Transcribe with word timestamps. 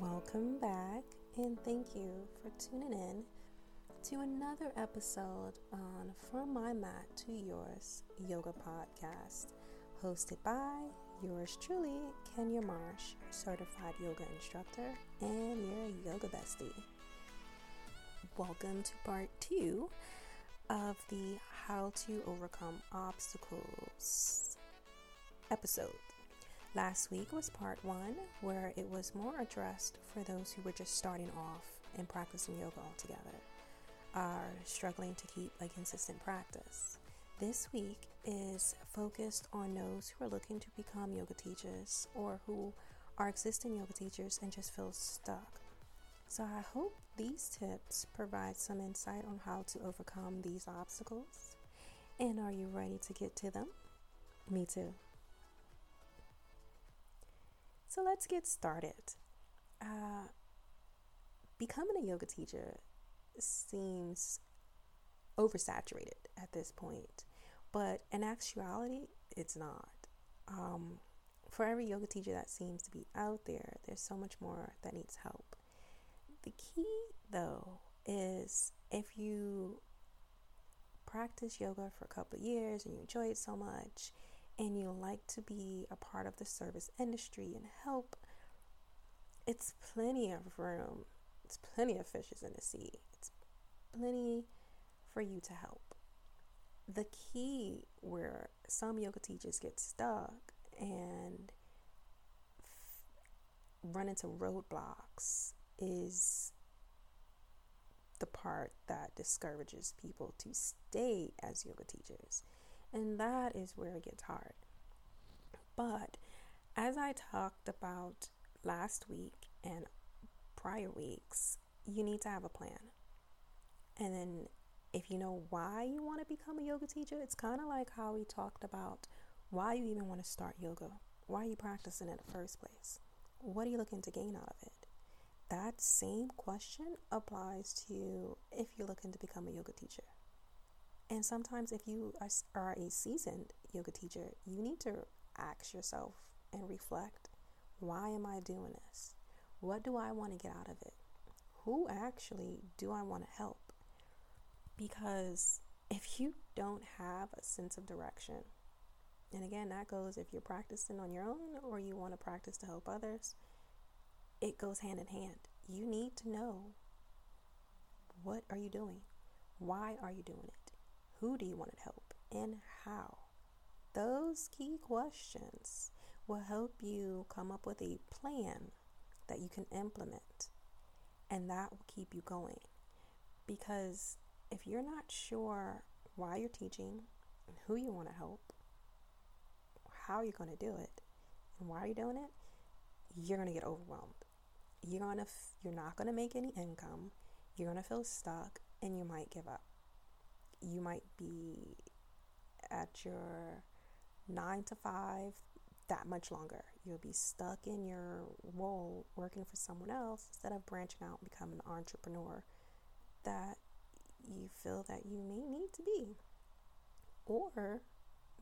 Welcome 0.00 0.58
back, 0.58 1.04
and 1.36 1.56
thank 1.60 1.94
you 1.94 2.26
for 2.42 2.50
tuning 2.58 2.92
in 2.92 3.22
to 4.10 4.22
another 4.22 4.72
episode 4.76 5.52
on 5.72 6.12
From 6.32 6.52
My 6.52 6.72
Mat 6.72 7.06
to 7.18 7.32
Yours 7.32 8.02
Yoga 8.18 8.52
Podcast, 8.52 9.52
hosted 10.02 10.38
by 10.42 10.80
yours 11.22 11.56
truly, 11.60 11.94
Kenya 12.34 12.60
Marsh, 12.60 13.14
certified 13.30 13.94
yoga 14.02 14.24
instructor 14.34 14.98
and 15.20 15.60
your 15.64 16.12
yoga 16.12 16.26
bestie. 16.26 16.74
Welcome 18.36 18.82
to 18.82 18.92
part 19.04 19.28
two 19.38 19.88
of 20.70 20.96
the 21.08 21.38
How 21.68 21.92
to 22.06 22.20
Overcome 22.26 22.82
Obstacles 22.90 24.56
episode. 25.52 25.92
Last 26.76 27.12
week 27.12 27.32
was 27.32 27.50
part 27.50 27.78
one, 27.84 28.16
where 28.40 28.72
it 28.76 28.90
was 28.90 29.14
more 29.14 29.40
addressed 29.40 29.96
for 30.12 30.24
those 30.24 30.50
who 30.50 30.62
were 30.62 30.72
just 30.72 30.98
starting 30.98 31.30
off 31.36 31.64
and 31.96 32.08
practicing 32.08 32.58
yoga 32.58 32.80
altogether, 32.84 33.38
are 34.12 34.50
struggling 34.64 35.14
to 35.14 35.26
keep 35.28 35.52
a 35.60 35.68
consistent 35.68 36.20
practice. 36.24 36.98
This 37.38 37.68
week 37.72 38.08
is 38.24 38.74
focused 38.88 39.46
on 39.52 39.74
those 39.74 40.12
who 40.18 40.24
are 40.24 40.28
looking 40.28 40.58
to 40.58 40.66
become 40.76 41.14
yoga 41.14 41.34
teachers 41.34 42.08
or 42.12 42.40
who 42.44 42.72
are 43.18 43.28
existing 43.28 43.76
yoga 43.76 43.92
teachers 43.92 44.40
and 44.42 44.50
just 44.50 44.74
feel 44.74 44.90
stuck. 44.90 45.60
So, 46.26 46.42
I 46.42 46.62
hope 46.72 46.96
these 47.16 47.56
tips 47.56 48.04
provide 48.16 48.56
some 48.56 48.80
insight 48.80 49.24
on 49.28 49.42
how 49.44 49.62
to 49.68 49.78
overcome 49.86 50.42
these 50.42 50.66
obstacles. 50.66 51.54
And 52.18 52.40
are 52.40 52.50
you 52.50 52.66
ready 52.66 52.98
to 53.06 53.12
get 53.12 53.36
to 53.36 53.52
them? 53.52 53.68
Me 54.50 54.66
too. 54.66 54.94
So 57.94 58.02
let's 58.02 58.26
get 58.26 58.44
started. 58.44 59.14
Uh, 59.80 60.26
becoming 61.58 61.96
a 62.02 62.04
yoga 62.04 62.26
teacher 62.26 62.80
seems 63.38 64.40
oversaturated 65.38 66.26
at 66.36 66.50
this 66.50 66.72
point, 66.72 67.22
but 67.70 68.02
in 68.10 68.24
actuality, 68.24 69.10
it's 69.36 69.56
not. 69.56 70.08
Um, 70.48 70.98
for 71.48 71.66
every 71.66 71.86
yoga 71.86 72.08
teacher 72.08 72.32
that 72.32 72.50
seems 72.50 72.82
to 72.82 72.90
be 72.90 73.06
out 73.14 73.42
there, 73.46 73.76
there's 73.86 74.00
so 74.00 74.16
much 74.16 74.32
more 74.40 74.72
that 74.82 74.92
needs 74.92 75.18
help. 75.22 75.54
The 76.42 76.50
key, 76.50 76.96
though, 77.30 77.78
is 78.04 78.72
if 78.90 79.16
you 79.16 79.80
practice 81.06 81.60
yoga 81.60 81.92
for 81.96 82.06
a 82.06 82.08
couple 82.08 82.40
years 82.40 82.86
and 82.86 82.94
you 82.94 83.02
enjoy 83.02 83.26
it 83.26 83.38
so 83.38 83.54
much 83.54 84.10
and 84.58 84.78
you 84.78 84.90
like 84.90 85.26
to 85.28 85.42
be 85.42 85.86
a 85.90 85.96
part 85.96 86.26
of 86.26 86.36
the 86.36 86.44
service 86.44 86.90
industry 86.98 87.52
and 87.54 87.64
help, 87.84 88.16
it's 89.46 89.74
plenty 89.94 90.30
of 90.30 90.58
room. 90.58 91.04
It's 91.44 91.58
plenty 91.58 91.98
of 91.98 92.06
fishes 92.06 92.42
in 92.42 92.52
the 92.54 92.62
sea. 92.62 92.90
It's 93.12 93.30
plenty 93.96 94.44
for 95.12 95.20
you 95.20 95.40
to 95.40 95.52
help. 95.52 95.94
The 96.88 97.04
key 97.04 97.84
where 98.00 98.50
some 98.68 98.98
yoga 98.98 99.20
teachers 99.20 99.58
get 99.58 99.80
stuck 99.80 100.52
and 100.78 101.52
run 103.82 104.08
into 104.08 104.26
roadblocks 104.26 105.52
is 105.78 106.52
the 108.20 108.26
part 108.26 108.72
that 108.86 109.14
discourages 109.14 109.94
people 110.00 110.34
to 110.38 110.54
stay 110.54 111.32
as 111.42 111.66
yoga 111.66 111.84
teachers. 111.84 112.42
And 112.94 113.18
that 113.18 113.56
is 113.56 113.72
where 113.74 113.96
it 113.96 114.04
gets 114.04 114.22
hard. 114.22 114.54
But 115.76 116.16
as 116.76 116.96
I 116.96 117.12
talked 117.12 117.68
about 117.68 118.28
last 118.62 119.06
week 119.08 119.48
and 119.64 119.86
prior 120.54 120.90
weeks, 120.92 121.58
you 121.84 122.04
need 122.04 122.20
to 122.22 122.28
have 122.28 122.44
a 122.44 122.48
plan. 122.48 122.78
And 123.98 124.14
then 124.14 124.46
if 124.92 125.10
you 125.10 125.18
know 125.18 125.42
why 125.50 125.82
you 125.82 126.04
want 126.04 126.20
to 126.20 126.26
become 126.26 126.58
a 126.60 126.62
yoga 126.62 126.86
teacher, 126.86 127.20
it's 127.20 127.34
kind 127.34 127.60
of 127.60 127.66
like 127.66 127.90
how 127.96 128.12
we 128.12 128.24
talked 128.24 128.62
about 128.62 129.08
why 129.50 129.74
you 129.74 129.88
even 129.90 130.06
want 130.06 130.22
to 130.22 130.30
start 130.30 130.54
yoga. 130.60 130.90
Why 131.26 131.42
are 131.42 131.48
you 131.48 131.56
practicing 131.56 132.08
in 132.08 132.16
the 132.16 132.32
first 132.32 132.60
place? 132.60 133.00
What 133.40 133.66
are 133.66 133.70
you 133.70 133.78
looking 133.78 134.02
to 134.02 134.10
gain 134.12 134.36
out 134.36 134.54
of 134.60 134.66
it? 134.66 134.86
That 135.50 135.80
same 135.80 136.28
question 136.36 136.96
applies 137.10 137.72
to 137.88 138.36
if 138.52 138.68
you're 138.76 138.86
looking 138.86 139.12
to 139.12 139.18
become 139.18 139.48
a 139.48 139.52
yoga 139.52 139.72
teacher. 139.72 140.04
And 141.10 141.24
sometimes, 141.24 141.70
if 141.70 141.86
you 141.86 142.14
are 142.54 142.72
a 142.72 142.90
seasoned 142.90 143.52
yoga 143.72 143.90
teacher, 143.90 144.32
you 144.46 144.62
need 144.62 144.80
to 144.80 145.06
ask 145.38 145.74
yourself 145.74 146.14
and 146.52 146.68
reflect 146.68 147.30
why 147.80 148.08
am 148.08 148.24
I 148.24 148.40
doing 148.40 148.72
this? 148.88 149.14
What 149.60 149.82
do 149.82 149.96
I 149.96 150.12
want 150.12 150.32
to 150.32 150.38
get 150.38 150.56
out 150.56 150.68
of 150.68 150.76
it? 150.82 150.94
Who 151.64 151.86
actually 151.90 152.60
do 152.78 152.92
I 152.92 153.02
want 153.02 153.24
to 153.24 153.30
help? 153.36 153.72
Because 154.76 155.60
if 155.90 156.18
you 156.18 156.34
don't 156.54 156.82
have 156.98 157.28
a 157.38 157.42
sense 157.42 157.76
of 157.76 157.86
direction, 157.86 158.44
and 159.32 159.44
again, 159.44 159.68
that 159.70 159.88
goes 159.88 160.16
if 160.16 160.32
you're 160.32 160.40
practicing 160.40 161.00
on 161.00 161.12
your 161.12 161.24
own 161.24 161.58
or 161.62 161.80
you 161.80 161.96
want 161.96 162.12
to 162.12 162.16
practice 162.16 162.56
to 162.58 162.66
help 162.66 162.88
others, 162.88 163.34
it 164.40 164.58
goes 164.58 164.80
hand 164.80 165.00
in 165.00 165.06
hand. 165.06 165.48
You 165.66 165.86
need 165.86 166.16
to 166.18 166.30
know 166.30 166.74
what 168.22 168.44
are 168.50 168.58
you 168.58 168.70
doing? 168.70 169.00
Why 169.58 169.96
are 170.02 170.12
you 170.12 170.22
doing 170.22 170.48
it? 170.48 170.63
Who 171.24 171.38
do 171.38 171.46
you 171.46 171.56
want 171.56 171.74
to 171.74 171.82
help? 171.82 172.12
And 172.30 172.56
how? 172.84 173.16
Those 173.94 174.50
key 174.54 174.76
questions 174.76 175.90
will 176.26 176.40
help 176.40 176.74
you 176.82 177.24
come 177.30 177.50
up 177.50 177.64
with 177.64 177.80
a 177.80 177.98
plan 178.10 178.72
that 179.28 179.38
you 179.38 179.48
can 179.48 179.64
implement, 179.72 180.50
and 181.30 181.48
that 181.48 181.70
will 181.70 181.86
keep 181.86 182.14
you 182.14 182.20
going. 182.26 182.58
Because 183.46 184.18
if 184.50 184.66
you're 184.66 184.82
not 184.82 185.04
sure 185.08 185.84
why 186.14 186.36
you're 186.36 186.50
teaching, 186.50 187.04
who 187.66 187.76
you 187.76 187.90
want 187.90 188.08
to 188.08 188.14
help, 188.14 188.52
how 190.06 190.20
you're 190.20 190.32
going 190.32 190.50
to 190.50 190.56
do 190.56 190.76
it, 190.78 191.00
and 191.58 191.70
why 191.70 191.86
you're 191.86 191.94
doing 191.94 192.18
it, 192.18 192.32
you're 193.16 193.38
going 193.38 193.48
to 193.48 193.54
get 193.54 193.64
overwhelmed. 193.64 194.26
You're 194.82 195.00
going 195.00 195.16
to 195.16 195.22
f- 195.22 195.54
you're 195.62 195.72
not 195.72 195.96
going 195.96 196.08
to 196.08 196.12
make 196.12 196.36
any 196.36 196.52
income. 196.54 197.12
You're 197.56 197.72
going 197.72 197.82
to 197.82 197.88
feel 197.88 198.04
stuck 198.04 198.58
and 198.82 198.98
you 198.98 199.06
might 199.06 199.30
give 199.30 199.48
up 199.48 199.62
you 200.64 200.80
might 200.80 201.04
be 201.16 201.76
at 202.70 203.04
your 203.04 203.62
nine 204.28 204.62
to 204.64 204.74
five 204.74 205.32
that 205.88 206.06
much 206.06 206.30
longer. 206.30 206.64
You'll 206.84 206.98
be 206.98 207.12
stuck 207.12 207.66
in 207.66 207.84
your 207.84 208.24
role 208.42 209.06
working 209.16 209.44
for 209.44 209.56
someone 209.56 209.90
else 209.90 210.26
instead 210.30 210.52
of 210.52 210.64
branching 210.66 211.06
out 211.06 211.18
and 211.20 211.30
becoming 211.30 211.60
an 211.64 211.72
entrepreneur 211.72 212.42
that 213.24 213.58
you 214.26 214.48
feel 214.62 214.84
that 214.88 215.06
you 215.06 215.22
may 215.22 215.46
need 215.46 215.72
to 215.74 215.82
be. 215.82 216.16
Or 217.26 217.82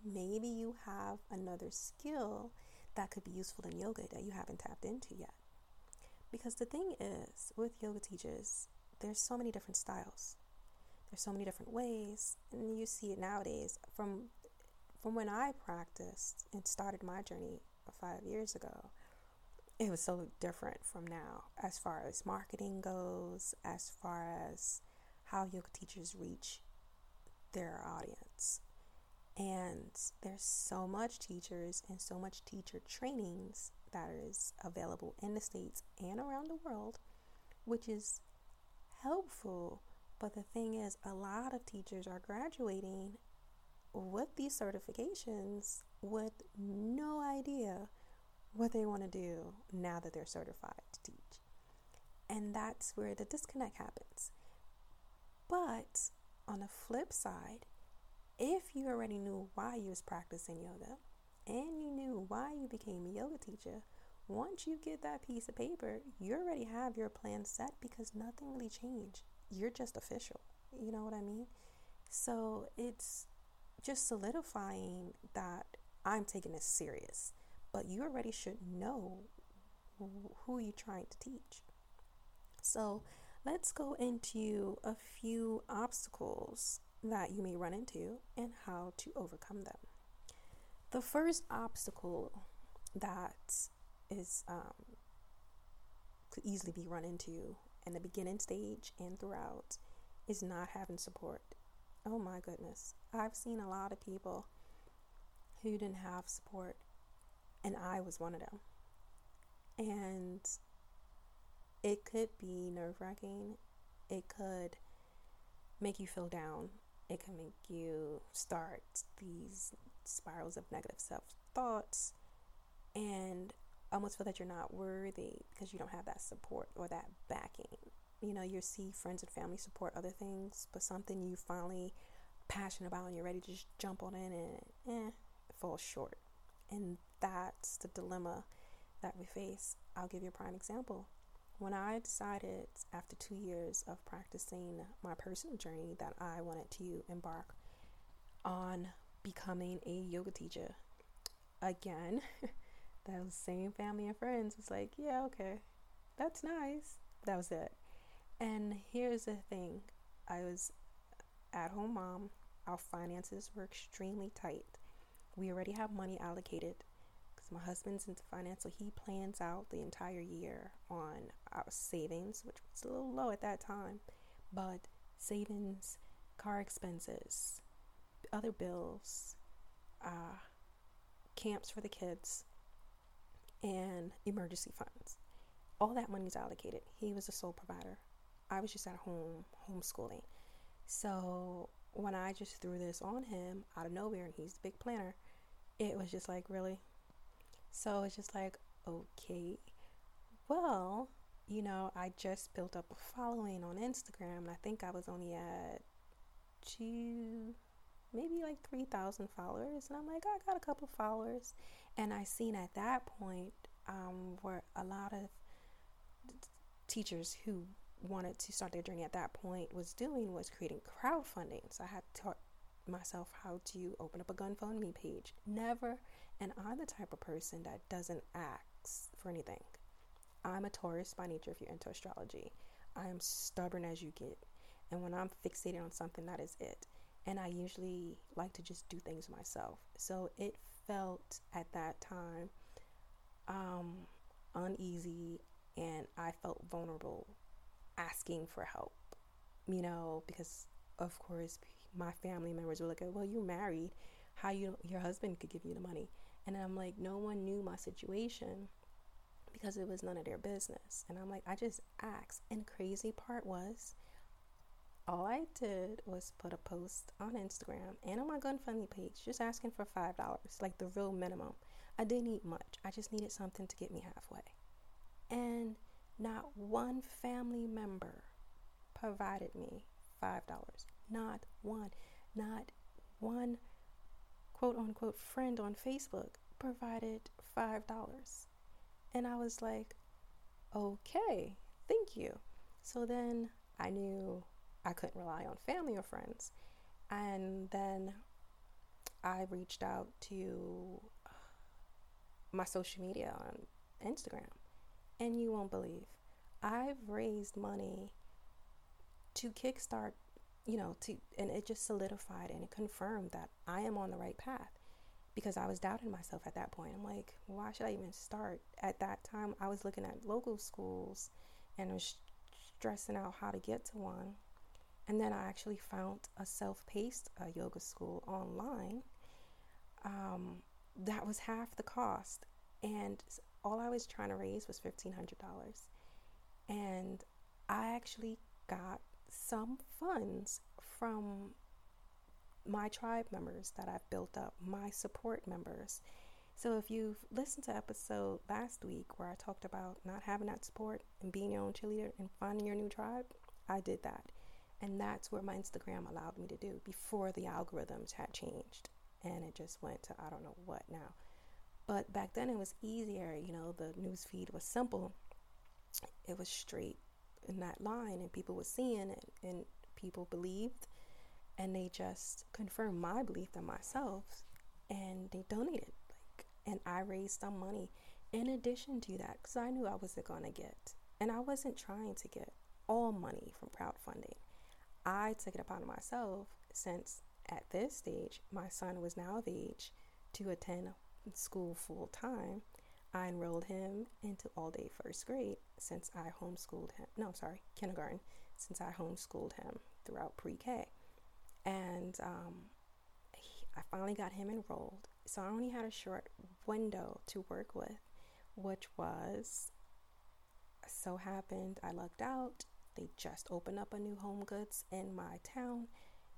maybe 0.04 0.47
you 0.47 0.77
have 0.87 1.19
another 1.31 1.71
skill 1.71 2.53
that 2.94 3.10
could 3.10 3.25
be 3.25 3.31
useful 3.31 3.65
in 3.65 3.78
yoga 3.78 4.03
that 4.12 4.22
you 4.22 4.33
haven't 4.33 4.60
tapped 4.60 4.84
into 4.84 5.15
yet. 5.15 5.34
Because 6.31 6.54
the 6.54 6.65
thing 6.65 6.94
is, 7.00 7.53
with 7.56 7.72
yoga 7.81 8.00
teachers, 8.00 8.69
there's 9.00 9.19
so 9.19 9.37
many 9.37 9.50
different 9.50 9.77
styles. 9.77 10.37
There's 11.12 11.21
so 11.21 11.33
many 11.33 11.45
different 11.45 11.75
ways, 11.75 12.39
and 12.53 12.78
you 12.78 12.87
see 12.87 13.12
it 13.12 13.19
nowadays. 13.19 13.78
From 13.95 14.31
from 15.03 15.15
when 15.15 15.28
I 15.28 15.53
practiced 15.62 16.47
and 16.55 16.67
started 16.67 17.03
my 17.03 17.21
journey 17.21 17.61
five 18.00 18.23
years 18.25 18.55
ago, 18.55 18.91
it 19.78 19.91
was 19.91 20.01
so 20.01 20.28
different 20.41 20.78
from 20.87 21.06
now 21.06 21.45
as 21.62 21.78
far 21.78 22.03
as 22.09 22.25
marketing 22.25 22.81
goes, 22.81 23.55
as 23.62 23.93
far 24.01 24.27
as 24.51 24.81
how 25.25 25.45
yoga 25.53 25.69
teachers 25.75 26.17
reach 26.19 26.62
their 27.53 27.83
audience. 27.84 28.61
And 29.37 29.91
there's 30.22 30.43
so 30.43 30.87
much 30.87 31.19
teachers 31.19 31.83
and 31.91 32.01
so 32.01 32.19
much 32.19 32.43
teacher 32.47 32.81
trainings 32.89 33.72
that 33.93 34.09
is 34.11 34.55
available 34.65 35.15
in 35.22 35.34
the 35.34 35.41
States 35.41 35.83
and 36.01 36.19
around 36.19 36.48
the 36.48 36.59
world, 36.65 37.01
which 37.66 37.86
is 37.86 38.21
helpful 39.03 39.83
but 40.22 40.34
the 40.34 40.45
thing 40.54 40.77
is, 40.77 40.97
a 41.04 41.13
lot 41.13 41.53
of 41.53 41.66
teachers 41.66 42.07
are 42.07 42.22
graduating 42.24 43.15
with 43.92 44.28
these 44.36 44.57
certifications 44.57 45.80
with 46.01 46.42
no 46.57 47.21
idea 47.21 47.89
what 48.53 48.72
they 48.72 48.86
want 48.86 49.03
to 49.03 49.09
do 49.09 49.53
now 49.72 49.98
that 49.98 50.13
they're 50.13 50.24
certified 50.24 50.80
to 50.92 51.03
teach. 51.03 51.41
And 52.30 52.54
that's 52.54 52.97
where 52.97 53.16
the 53.16 53.24
disconnect 53.24 53.78
happens. 53.78 54.30
But 55.51 56.10
on 56.47 56.60
the 56.60 56.69
flip 56.69 57.13
side, 57.13 57.66
if 58.39 58.77
you 58.77 58.86
already 58.86 59.19
knew 59.19 59.48
why 59.57 59.74
you 59.74 59.89
was 59.89 60.03
practicing 60.03 60.63
yoga 60.63 60.98
and 61.48 61.80
you 61.80 61.91
knew 61.91 62.27
why 62.28 62.53
you 62.54 62.69
became 62.69 63.07
a 63.07 63.10
yoga 63.10 63.39
teacher, 63.39 63.83
once 64.28 64.69
you 64.69 64.78
get 64.83 65.03
that 65.03 65.27
piece 65.27 65.48
of 65.48 65.57
paper, 65.57 65.98
you 66.21 66.34
already 66.34 66.65
have 66.65 66.97
your 66.97 67.09
plan 67.09 67.45
set 67.45 67.72
because 67.80 68.13
nothing 68.15 68.54
really 68.54 68.69
changed 68.69 69.22
you're 69.53 69.71
just 69.71 69.97
official. 69.97 70.41
You 70.78 70.93
know 70.93 71.04
what 71.04 71.15
I 71.15 71.21
mean? 71.21 71.47
So 72.10 72.69
it's 72.77 73.27
just 73.83 74.09
solidifying 74.09 75.15
that 75.34 75.66
I'm 76.04 76.25
taking 76.25 76.53
this 76.53 76.65
serious. 76.65 77.33
But 77.72 77.87
you 77.87 78.03
already 78.03 78.33
should 78.33 78.59
know 78.71 79.25
who 80.47 80.59
you're 80.59 80.72
trying 80.72 81.07
to 81.10 81.19
teach? 81.19 81.63
So 82.63 83.03
let's 83.45 83.72
go 83.72 83.95
into 83.95 84.77
a 84.84 84.95
few 84.95 85.63
obstacles 85.69 86.81
that 87.03 87.31
you 87.33 87.43
may 87.43 87.57
run 87.57 87.75
into 87.75 88.19
and 88.37 88.51
how 88.66 88.93
to 88.98 89.13
overcome 89.16 89.65
them. 89.65 89.77
The 90.91 91.01
first 91.01 91.45
obstacle 91.51 92.33
that 92.95 93.71
is 94.10 94.45
um, 94.48 94.97
could 96.31 96.45
easily 96.45 96.72
be 96.72 96.87
run 96.87 97.05
into 97.05 97.57
in 97.87 97.93
the 97.93 98.01
beginning 98.01 98.39
stage 98.39 98.93
and 98.99 99.19
throughout 99.19 99.79
is 100.27 100.43
not 100.43 100.71
having 100.75 100.99
support. 100.99 101.43
Oh 102.07 102.19
my 102.19 102.41
goodness. 102.41 102.95
I've 103.13 103.34
seen 103.34 103.61
a 103.61 103.69
lot 103.69 103.93
of 103.93 104.01
people 104.01 104.47
who 105.63 105.73
didn't 105.73 105.97
have 105.97 106.25
support, 106.27 106.77
and 107.65 107.77
I 107.77 108.01
was 108.01 108.19
one 108.19 108.34
of 108.34 108.41
them. 108.41 108.61
And 109.79 110.41
it 111.83 112.05
could 112.05 112.31
be 112.39 112.71
nerve 112.71 112.97
wracking, 113.01 113.57
it 114.09 114.25
could 114.29 114.77
make 115.81 115.99
you 115.99 116.07
feel 116.07 116.29
down, 116.29 116.71
it 117.09 117.23
can 117.25 117.37
make 117.37 117.55
you 117.69 118.23
start 118.33 118.83
these 119.19 119.73
spirals 120.05 120.57
of 120.57 120.65
negative 120.71 120.99
self 120.99 121.25
thoughts 121.55 122.13
and 122.95 123.53
almost 123.92 124.16
feel 124.18 124.24
that 124.24 124.39
you're 124.39 124.48
not 124.48 124.72
worthy 124.72 125.41
because 125.53 125.72
you 125.72 125.78
don't 125.78 125.92
have 125.92 126.06
that 126.06 126.21
support 126.21 126.68
or 126.74 126.89
that 126.89 127.06
backing. 127.28 127.77
You 128.21 128.34
know, 128.34 128.42
you 128.42 128.60
see 128.60 128.92
friends 128.92 129.22
and 129.22 129.30
family 129.30 129.56
support 129.56 129.92
other 129.97 130.10
things, 130.10 130.68
but 130.72 130.83
something 130.83 131.21
you 131.22 131.36
finally 131.36 131.92
passionate 132.48 132.89
about 132.89 133.06
and 133.06 133.16
you're 133.16 133.24
ready 133.24 133.41
to 133.41 133.53
just 133.53 133.66
jump 133.78 134.03
on 134.03 134.15
in 134.15 134.33
and 134.33 134.59
eh, 134.89 135.09
it 135.09 135.54
falls 135.59 135.80
short. 135.80 136.16
And 136.71 136.98
that's 137.21 137.77
the 137.78 137.89
dilemma 137.89 138.44
that 139.03 139.16
we 139.18 139.24
face. 139.24 139.77
I'll 139.97 140.09
give 140.09 140.22
you 140.22 140.28
a 140.28 140.33
prime 140.33 140.54
example. 140.54 141.09
When 141.59 141.74
I 141.74 142.00
decided 142.00 142.66
after 142.92 143.15
two 143.16 143.34
years 143.34 143.84
of 143.86 144.04
practicing 144.04 144.80
my 145.03 145.15
personal 145.15 145.56
journey 145.56 145.95
that 145.98 146.15
I 146.18 146.41
wanted 146.41 146.71
to 146.72 147.04
embark 147.09 147.54
on 148.45 148.88
becoming 149.22 149.80
a 149.86 149.92
yoga 149.92 150.30
teacher 150.30 150.77
again, 151.60 152.21
those 153.04 153.34
same 153.34 153.72
family 153.72 154.07
and 154.07 154.16
friends 154.16 154.57
was 154.57 154.71
like, 154.71 154.93
yeah, 154.97 155.25
okay, 155.27 155.60
that's 156.16 156.45
nice. 156.45 156.99
That 157.27 157.37
was 157.37 157.51
it. 157.51 157.72
And 158.41 158.75
here's 158.93 159.25
the 159.25 159.37
thing 159.49 159.83
I 160.28 160.41
was 160.41 160.72
at 161.53 161.71
home 161.71 161.95
mom, 161.95 162.31
our 162.66 162.78
finances 162.78 163.51
were 163.54 163.65
extremely 163.65 164.31
tight. 164.34 164.78
We 165.37 165.51
already 165.51 165.72
have 165.72 165.93
money 165.93 166.19
allocated 166.21 166.77
because 167.34 167.51
my 167.51 167.60
husband's 167.60 168.07
into 168.07 168.22
finance, 168.31 168.63
so 168.63 168.71
he 168.77 168.91
plans 168.91 169.41
out 169.41 169.71
the 169.71 169.81
entire 169.81 170.21
year 170.21 170.72
on 170.91 171.31
our 171.53 171.65
savings, 171.71 172.43
which 172.45 172.57
was 172.72 172.84
a 172.84 172.93
little 172.93 173.13
low 173.15 173.31
at 173.31 173.41
that 173.43 173.60
time, 173.60 174.01
but 174.53 174.89
savings, 175.19 175.98
car 176.37 176.60
expenses, 176.60 177.60
other 178.33 178.53
bills, 178.53 179.37
uh, 180.05 180.39
camps 181.37 181.71
for 181.71 181.81
the 181.81 181.89
kids, 181.89 182.45
and 183.62 184.12
emergency 184.24 184.72
funds. 184.76 185.18
All 185.80 185.94
that 185.94 186.09
money 186.09 186.26
is 186.26 186.36
allocated. 186.36 186.82
He 187.00 187.12
was 187.12 187.26
the 187.26 187.32
sole 187.32 187.53
provider. 187.53 187.98
I 188.50 188.60
was 188.60 188.72
just 188.72 188.86
at 188.86 188.97
home 188.97 189.44
homeschooling. 189.68 190.22
So 190.86 191.70
when 191.92 192.14
I 192.14 192.32
just 192.32 192.60
threw 192.60 192.78
this 192.78 193.03
on 193.03 193.24
him 193.24 193.64
out 193.76 193.86
of 193.86 193.92
nowhere, 193.92 194.24
and 194.24 194.34
he's 194.34 194.54
the 194.54 194.60
big 194.62 194.78
planner, 194.78 195.14
it 195.78 195.97
was 195.97 196.10
just 196.10 196.28
like, 196.28 196.44
really? 196.48 196.78
So 197.70 198.03
it's 198.03 198.16
just 198.16 198.34
like, 198.34 198.59
okay, 198.86 199.59
well, 200.48 201.09
you 201.48 201.62
know, 201.62 201.91
I 201.97 202.12
just 202.16 202.54
built 202.54 202.76
up 202.76 202.86
a 202.91 202.94
following 202.94 203.64
on 203.64 203.76
Instagram, 203.76 204.38
and 204.38 204.50
I 204.50 204.56
think 204.62 204.84
I 204.84 204.91
was 204.91 205.09
only 205.09 205.34
at 205.34 205.82
two, 206.64 207.54
maybe 208.12 208.41
like 208.42 208.59
3,000 208.68 209.28
followers. 209.36 209.86
And 209.88 209.98
I'm 209.98 210.06
like, 210.06 210.24
I 210.26 210.38
got 210.47 210.56
a 210.56 210.64
couple 210.64 210.88
followers. 210.97 211.54
And 211.97 212.12
I 212.12 212.24
seen 212.24 212.54
at 212.54 212.74
that 212.74 213.06
point 213.06 213.53
um, 213.88 214.38
where 214.42 214.62
a 214.76 214.84
lot 214.84 215.12
of 215.12 215.28
teachers 216.88 217.36
who 217.44 217.64
wanted 218.00 218.38
to 218.38 218.53
start 218.53 218.72
their 218.72 218.82
journey 218.82 219.04
at 219.04 219.12
that 219.12 219.32
point 219.32 219.72
was 219.72 219.92
doing 219.92 220.32
was 220.32 220.50
creating 220.50 220.80
crowdfunding. 220.80 221.62
So 221.70 221.84
I 221.84 221.86
had 221.86 222.03
taught 222.14 222.38
myself 222.88 223.30
how 223.42 223.60
to 223.64 223.94
open 224.00 224.20
up 224.20 224.30
a 224.30 224.34
GoFundMe 224.34 224.94
page. 224.94 225.34
Never, 225.47 225.98
and 226.41 226.53
I'm 226.66 226.78
the 226.78 226.86
type 226.86 227.12
of 227.12 227.20
person 227.20 227.62
that 227.62 227.88
doesn't 227.88 228.24
ask 228.34 229.10
for 229.16 229.28
anything. 229.28 229.62
I'm 230.44 230.64
a 230.64 230.70
Taurus 230.70 231.14
by 231.14 231.26
nature 231.26 231.53
if 231.53 231.60
you're 231.60 231.70
into 231.70 231.88
astrology. 231.88 232.50
I 232.97 233.09
am 233.09 233.20
stubborn 233.20 233.84
as 233.84 234.03
you 234.03 234.12
get. 234.18 234.38
And 234.91 235.03
when 235.03 235.14
I'm 235.14 235.30
fixated 235.47 235.82
on 235.82 235.92
something, 235.92 236.26
that 236.26 236.41
is 236.41 236.56
it. 236.60 236.86
And 237.27 237.39
I 237.39 237.47
usually 237.48 238.19
like 238.36 238.53
to 238.54 238.63
just 238.63 238.89
do 238.89 238.98
things 238.98 239.28
myself. 239.28 239.78
So 239.97 240.30
it 240.39 240.57
felt 240.86 241.41
at 241.54 241.72
that 241.72 242.01
time 242.01 242.51
um, 243.48 244.07
uneasy 244.54 245.41
and 245.77 246.07
I 246.19 246.33
felt 246.42 246.65
vulnerable 246.71 247.27
asking 247.97 248.47
for 248.47 248.65
help, 248.65 248.92
you 249.66 249.83
know, 249.83 250.24
because 250.27 250.66
of 250.98 251.19
course 251.19 251.59
my 251.97 252.13
family 252.13 252.53
members 252.53 252.80
were 252.80 252.89
like, 252.89 253.01
"Well, 253.03 253.24
you're 253.24 253.42
married, 253.42 253.92
how 254.34 254.51
you 254.51 254.77
your 254.83 255.01
husband 255.01 255.41
could 255.41 255.51
give 255.51 255.65
you 255.65 255.74
the 255.74 255.80
money?" 255.80 256.11
And 256.47 256.57
I'm 256.57 256.75
like, 256.75 256.99
no 256.99 257.19
one 257.19 257.45
knew 257.45 257.62
my 257.62 257.76
situation 257.76 258.69
because 259.52 259.76
it 259.76 259.87
was 259.87 260.02
none 260.02 260.16
of 260.16 260.25
their 260.25 260.38
business. 260.38 261.04
And 261.09 261.19
I'm 261.19 261.30
like, 261.30 261.42
I 261.47 261.54
just 261.54 261.80
asked. 262.00 262.42
And 262.50 262.66
crazy 262.66 263.12
part 263.12 263.47
was, 263.47 263.95
all 265.09 265.26
I 265.26 265.45
did 265.59 266.00
was 266.07 266.33
put 266.38 266.52
a 266.52 266.57
post 266.57 267.12
on 267.21 267.33
Instagram 267.35 267.97
and 268.07 268.21
on 268.21 268.28
my 268.28 268.38
GoFundMe 268.38 268.88
page, 268.88 269.25
just 269.25 269.40
asking 269.40 269.73
for 269.73 269.85
five 269.85 270.16
dollars, 270.16 270.59
like 270.61 270.78
the 270.78 270.88
real 270.95 271.12
minimum. 271.12 271.54
I 271.99 272.04
didn't 272.04 272.25
need 272.25 272.45
much. 272.45 272.78
I 272.85 272.90
just 272.90 273.12
needed 273.12 273.33
something 273.33 273.66
to 273.66 273.76
get 273.76 273.90
me 273.90 274.02
halfway. 274.02 274.40
And 275.31 275.76
not 276.19 276.57
one 276.57 277.02
family 277.23 277.66
member 277.66 278.25
provided 278.95 279.54
me 279.54 279.85
$5. 280.23 280.40
Not 281.11 281.45
one. 281.62 281.90
Not 282.35 282.71
one 283.19 283.59
quote 284.52 284.76
unquote 284.76 285.19
friend 285.19 285.59
on 285.59 285.75
Facebook 285.75 286.35
provided 286.59 287.23
$5. 287.57 288.47
And 289.14 289.26
I 289.26 289.37
was 289.37 289.61
like, 289.61 289.97
okay, 290.75 291.57
thank 291.88 292.17
you. 292.17 292.38
So 292.83 293.05
then 293.05 293.50
I 293.79 293.91
knew 293.91 294.45
I 294.85 294.93
couldn't 294.93 295.21
rely 295.21 295.45
on 295.45 295.57
family 295.67 295.97
or 295.97 296.03
friends. 296.03 296.53
And 297.11 297.71
then 297.71 298.15
I 299.23 299.47
reached 299.51 299.83
out 299.83 300.09
to 300.23 301.01
uh, 301.27 301.31
my 302.53 302.65
social 302.65 303.03
media 303.03 303.35
on 303.39 303.67
Instagram 304.07 304.49
and 305.21 305.41
you 305.41 305.53
won't 305.53 305.71
believe. 305.71 306.07
I've 306.62 306.97
raised 307.09 307.57
money 307.57 308.11
to 309.35 309.51
kickstart, 309.51 310.12
you 310.67 310.77
know, 310.77 310.97
to 311.03 311.17
and 311.39 311.51
it 311.51 311.67
just 311.67 311.87
solidified 311.87 312.51
and 312.51 312.62
it 312.62 312.71
confirmed 312.71 313.31
that 313.33 313.51
I 313.67 313.83
am 313.83 313.99
on 313.99 314.11
the 314.11 314.17
right 314.17 314.37
path 314.37 314.79
because 315.35 315.57
I 315.57 315.67
was 315.67 315.81
doubting 315.81 316.11
myself 316.11 316.43
at 316.47 316.55
that 316.55 316.73
point. 316.73 316.93
I'm 316.95 317.05
like, 317.05 317.35
why 317.47 317.73
should 317.73 317.87
I 317.87 317.93
even 317.93 318.12
start? 318.12 318.61
At 318.83 319.01
that 319.01 319.25
time, 319.25 319.55
I 319.61 319.69
was 319.69 319.85
looking 319.85 320.05
at 320.05 320.27
local 320.27 320.59
schools 320.59 321.31
and 321.79 321.93
was 321.93 322.17
stressing 322.79 323.17
out 323.17 323.35
how 323.41 323.51
to 323.51 323.59
get 323.59 323.85
to 323.87 323.99
one. 323.99 324.35
And 325.09 325.21
then 325.21 325.32
I 325.32 325.49
actually 325.49 325.76
found 325.76 326.21
a 326.38 326.47
self-paced 326.47 327.30
uh, 327.40 327.47
yoga 327.54 327.80
school 327.80 328.23
online 328.26 329.02
um, 330.04 330.62
that 330.97 331.26
was 331.26 331.38
half 331.38 331.75
the 331.76 331.82
cost, 331.82 332.47
and 332.82 333.23
all 333.64 333.80
I 333.80 333.88
was 333.88 334.06
trying 334.06 334.30
to 334.30 334.37
raise 334.37 334.66
was 334.66 334.80
$1,500. 334.80 335.12
And 336.68 337.25
I 337.68 337.94
actually 337.94 338.38
got 338.68 339.00
some 339.28 339.78
funds 339.99 340.61
from 340.80 341.50
my 342.66 342.88
tribe 342.88 343.26
members 343.32 343.73
that 343.76 343.88
I've 343.88 344.09
built 344.11 344.37
up, 344.37 344.54
my 344.64 344.90
support 344.90 345.47
members. 345.47 346.00
So 346.54 346.76
if 346.76 346.90
you've 346.90 347.25
listened 347.30 347.64
to 347.64 347.76
episode 347.76 348.40
last 348.49 348.85
week 348.85 349.18
where 349.18 349.28
I 349.28 349.35
talked 349.35 349.64
about 349.64 349.99
not 350.04 350.23
having 350.23 350.47
that 350.49 350.64
support 350.64 351.02
and 351.21 351.32
being 351.32 351.50
your 351.50 351.62
own 351.62 351.73
cheerleader 351.73 352.12
and 352.18 352.28
finding 352.38 352.66
your 352.66 352.76
new 352.76 352.88
tribe, 352.88 353.25
I 353.68 353.80
did 353.80 354.02
that. 354.02 354.26
And 354.83 355.01
that's 355.01 355.33
what 355.33 355.45
my 355.45 355.55
Instagram 355.55 356.11
allowed 356.11 356.37
me 356.37 356.47
to 356.49 356.57
do 356.57 356.81
before 356.85 357.33
the 357.33 357.43
algorithms 357.43 358.12
had 358.12 358.33
changed. 358.33 358.91
And 359.25 359.45
it 359.45 359.55
just 359.55 359.81
went 359.83 360.03
to 360.05 360.15
I 360.19 360.29
don't 360.29 360.43
know 360.43 360.57
what 360.67 360.83
now. 360.91 361.15
But 361.87 362.12
back 362.12 362.35
then 362.35 362.51
it 362.51 362.59
was 362.59 362.75
easier, 362.83 363.35
you 363.35 363.53
know, 363.53 363.75
the 363.77 363.93
news 363.97 364.27
feed 364.31 364.51
was 364.51 364.65
simple. 364.65 365.15
It 366.29 366.39
was 366.39 366.49
straight 366.49 366.99
in 367.49 367.61
that 367.61 367.81
line 367.81 368.21
and 368.21 368.33
people 368.33 368.55
were 368.55 368.65
seeing 368.65 369.11
it 369.11 369.33
and 369.43 369.65
people 369.97 370.27
believed 370.31 370.89
and 371.59 371.75
they 371.75 371.91
just 371.93 372.45
confirmed 372.53 373.01
my 373.01 373.23
belief 373.23 373.51
in 373.57 373.65
myself 373.65 374.25
and 374.91 375.29
they 375.33 375.45
donated 375.49 375.93
like 376.39 376.47
and 376.67 376.81
I 376.87 377.01
raised 377.01 377.41
some 377.41 377.59
money 377.59 377.91
in 378.33 378.49
addition 378.49 379.01
to 379.03 379.19
that, 379.19 379.39
because 379.43 379.57
I 379.57 379.71
knew 379.71 379.87
I 379.87 379.97
wasn't 379.97 380.27
going 380.27 380.45
to 380.45 380.51
get, 380.51 380.95
and 381.21 381.31
I 381.31 381.41
wasn't 381.41 381.77
trying 381.77 382.15
to 382.15 382.29
get 382.29 382.53
all 382.89 383.12
money 383.12 383.53
from 383.59 383.69
crowdfunding, 383.69 384.37
I 385.04 385.35
took 385.35 385.54
it 385.54 385.61
upon 385.61 385.87
myself 385.87 386.49
since 386.73 387.23
at 387.49 387.68
this 387.71 387.97
stage 387.97 388.40
my 388.52 388.68
son 388.68 389.00
was 389.00 389.16
now 389.16 389.38
of 389.38 389.49
age 389.49 389.92
to 390.35 390.50
attend 390.50 390.88
school 391.35 391.75
full 391.75 392.09
time. 392.12 392.62
I 393.14 393.28
enrolled 393.28 393.64
him 393.64 394.06
into 394.23 394.49
all 394.56 394.71
day 394.71 394.88
first 395.02 395.26
grade 395.26 395.59
since 395.78 396.11
I 396.16 396.30
homeschooled 396.42 396.92
him. 396.92 397.06
No, 397.16 397.32
sorry, 397.35 397.61
kindergarten, 397.75 398.21
since 398.56 398.80
I 398.80 398.90
homeschooled 398.90 399.52
him 399.54 399.78
throughout 400.04 400.37
pre 400.37 400.56
K. 400.56 400.87
And 401.64 402.16
um, 402.23 402.54
he, 403.37 403.66
I 403.76 403.82
finally 403.90 404.14
got 404.14 404.32
him 404.32 404.49
enrolled. 404.49 405.09
So 405.26 405.42
I 405.42 405.49
only 405.49 405.68
had 405.68 405.85
a 405.85 405.90
short 405.90 406.30
window 406.66 407.21
to 407.28 407.44
work 407.49 407.75
with, 407.75 408.00
which 408.56 408.87
was 408.97 409.71
so 410.87 411.16
happened 411.16 411.80
I 411.82 411.92
lucked 411.92 412.23
out. 412.23 412.64
They 412.95 413.09
just 413.17 413.49
opened 413.51 413.79
up 413.79 413.95
a 413.95 413.99
new 413.99 414.17
home 414.17 414.45
goods 414.45 414.85
in 414.93 415.15
my 415.15 415.39
town, 415.43 415.87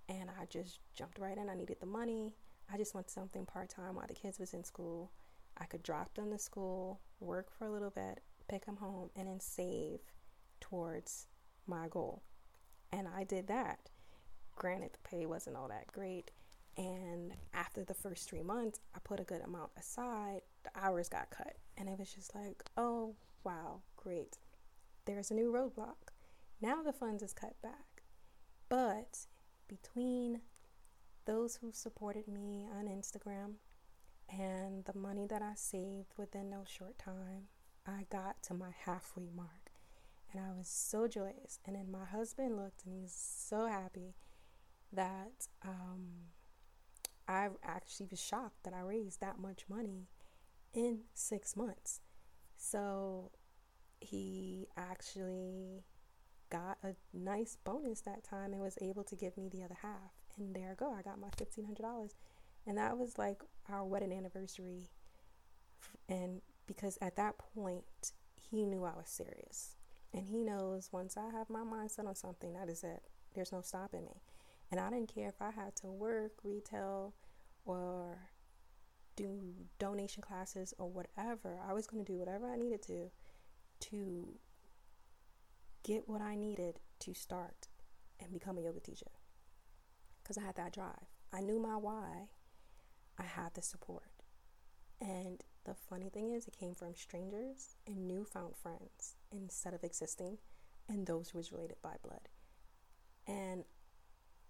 and 0.08 0.30
I 0.30 0.46
just 0.46 0.80
jumped 0.94 1.18
right 1.18 1.36
in. 1.36 1.48
I 1.48 1.54
needed 1.54 1.78
the 1.80 1.86
money. 1.86 2.34
I 2.72 2.76
just 2.76 2.94
wanted 2.94 3.10
something 3.10 3.44
part 3.44 3.68
time 3.68 3.96
while 3.96 4.06
the 4.06 4.14
kids 4.14 4.38
was 4.38 4.54
in 4.54 4.64
school. 4.64 5.10
I 5.56 5.66
could 5.66 5.82
drop 5.82 6.14
them 6.14 6.30
to 6.30 6.38
school, 6.38 7.00
work 7.20 7.50
for 7.56 7.66
a 7.66 7.70
little 7.70 7.90
bit, 7.90 8.20
pick 8.48 8.66
them 8.66 8.76
home, 8.76 9.10
and 9.16 9.28
then 9.28 9.40
save 9.40 10.00
towards 10.60 11.26
my 11.66 11.88
goal. 11.88 12.22
And 12.92 13.08
I 13.08 13.24
did 13.24 13.46
that. 13.48 13.90
Granted, 14.56 14.90
the 14.92 15.08
pay 15.08 15.26
wasn't 15.26 15.56
all 15.56 15.68
that 15.68 15.88
great. 15.88 16.30
And 16.76 17.34
after 17.52 17.84
the 17.84 17.94
first 17.94 18.28
three 18.28 18.42
months, 18.42 18.80
I 18.94 18.98
put 19.02 19.20
a 19.20 19.24
good 19.24 19.42
amount 19.42 19.70
aside. 19.78 20.40
The 20.64 20.70
hours 20.74 21.08
got 21.08 21.30
cut. 21.30 21.56
And 21.76 21.88
it 21.88 21.98
was 21.98 22.12
just 22.12 22.34
like, 22.34 22.64
oh, 22.76 23.14
wow, 23.44 23.80
great. 23.96 24.38
There's 25.04 25.30
a 25.30 25.34
new 25.34 25.52
roadblock. 25.52 26.13
Now 26.64 26.82
the 26.82 26.94
funds 26.94 27.22
is 27.22 27.34
cut 27.34 27.60
back. 27.60 28.04
But 28.70 29.26
between 29.68 30.40
those 31.26 31.56
who 31.56 31.72
supported 31.72 32.26
me 32.26 32.66
on 32.74 32.86
Instagram 32.86 33.56
and 34.30 34.82
the 34.86 34.98
money 34.98 35.26
that 35.26 35.42
I 35.42 35.52
saved 35.56 36.14
within 36.16 36.48
no 36.48 36.64
short 36.66 36.98
time, 36.98 37.48
I 37.86 38.06
got 38.08 38.42
to 38.44 38.54
my 38.54 38.70
halfway 38.86 39.28
mark. 39.36 39.72
And 40.32 40.40
I 40.42 40.56
was 40.56 40.66
so 40.66 41.06
joyous. 41.06 41.58
And 41.66 41.76
then 41.76 41.90
my 41.90 42.06
husband 42.06 42.56
looked 42.56 42.86
and 42.86 42.94
he 42.94 43.00
was 43.02 43.12
so 43.12 43.66
happy 43.66 44.14
that 44.90 45.48
um, 45.66 46.30
I 47.28 47.48
actually 47.62 48.06
was 48.10 48.22
shocked 48.22 48.64
that 48.64 48.72
I 48.72 48.80
raised 48.80 49.20
that 49.20 49.38
much 49.38 49.66
money 49.68 50.08
in 50.72 51.00
six 51.12 51.58
months. 51.58 52.00
So 52.56 53.32
he 54.00 54.68
actually 54.78 55.84
got 56.54 56.78
a 56.84 56.94
nice 57.12 57.56
bonus 57.64 58.00
that 58.02 58.22
time 58.22 58.52
and 58.52 58.62
was 58.62 58.78
able 58.80 59.02
to 59.02 59.16
give 59.16 59.36
me 59.36 59.48
the 59.48 59.64
other 59.64 59.76
half. 59.82 60.12
And 60.38 60.54
there 60.54 60.70
I 60.70 60.74
go, 60.74 60.92
I 60.92 61.02
got 61.02 61.20
my 61.20 61.28
$1,500. 61.28 62.10
And 62.66 62.78
that 62.78 62.96
was 62.96 63.18
like 63.18 63.42
our 63.68 63.84
wedding 63.84 64.12
anniversary. 64.12 64.90
And 66.08 66.42
because 66.66 66.96
at 67.00 67.16
that 67.16 67.34
point, 67.38 67.84
he 68.50 68.64
knew 68.64 68.84
I 68.84 68.96
was 68.96 69.08
serious. 69.08 69.74
And 70.12 70.26
he 70.26 70.44
knows 70.44 70.90
once 70.92 71.16
I 71.16 71.30
have 71.36 71.50
my 71.50 71.64
mind 71.64 71.90
set 71.90 72.06
on 72.06 72.14
something, 72.14 72.52
that 72.52 72.68
is 72.68 72.84
it. 72.84 73.02
There's 73.34 73.50
no 73.50 73.60
stopping 73.60 74.04
me. 74.04 74.22
And 74.70 74.78
I 74.78 74.90
didn't 74.90 75.12
care 75.12 75.28
if 75.28 75.42
I 75.42 75.50
had 75.50 75.74
to 75.76 75.88
work, 75.88 76.32
retail, 76.44 77.14
or 77.64 78.16
do 79.16 79.40
donation 79.80 80.22
classes 80.22 80.72
or 80.78 80.88
whatever. 80.88 81.58
I 81.68 81.72
was 81.72 81.88
going 81.88 82.04
to 82.04 82.12
do 82.12 82.18
whatever 82.18 82.48
I 82.48 82.56
needed 82.56 82.82
to 82.82 83.10
to 83.90 84.28
get 85.84 86.08
what 86.08 86.20
I 86.20 86.34
needed 86.34 86.80
to 87.00 87.14
start 87.14 87.68
and 88.20 88.32
become 88.32 88.58
a 88.58 88.62
yoga 88.62 88.80
teacher. 88.80 89.10
Because 90.22 90.38
I 90.38 90.42
had 90.42 90.56
that 90.56 90.72
drive. 90.72 91.06
I 91.32 91.40
knew 91.40 91.60
my 91.60 91.76
why. 91.76 92.28
I 93.18 93.24
had 93.24 93.54
the 93.54 93.62
support. 93.62 94.10
And 95.00 95.42
the 95.64 95.74
funny 95.74 96.08
thing 96.08 96.32
is, 96.32 96.48
it 96.48 96.56
came 96.58 96.74
from 96.74 96.94
strangers 96.94 97.76
and 97.86 98.08
newfound 98.08 98.56
friends 98.56 99.16
instead 99.30 99.74
of 99.74 99.84
existing 99.84 100.38
and 100.88 101.06
those 101.06 101.30
who 101.30 101.38
was 101.38 101.52
related 101.52 101.76
by 101.82 101.96
blood. 102.02 102.28
And 103.26 103.64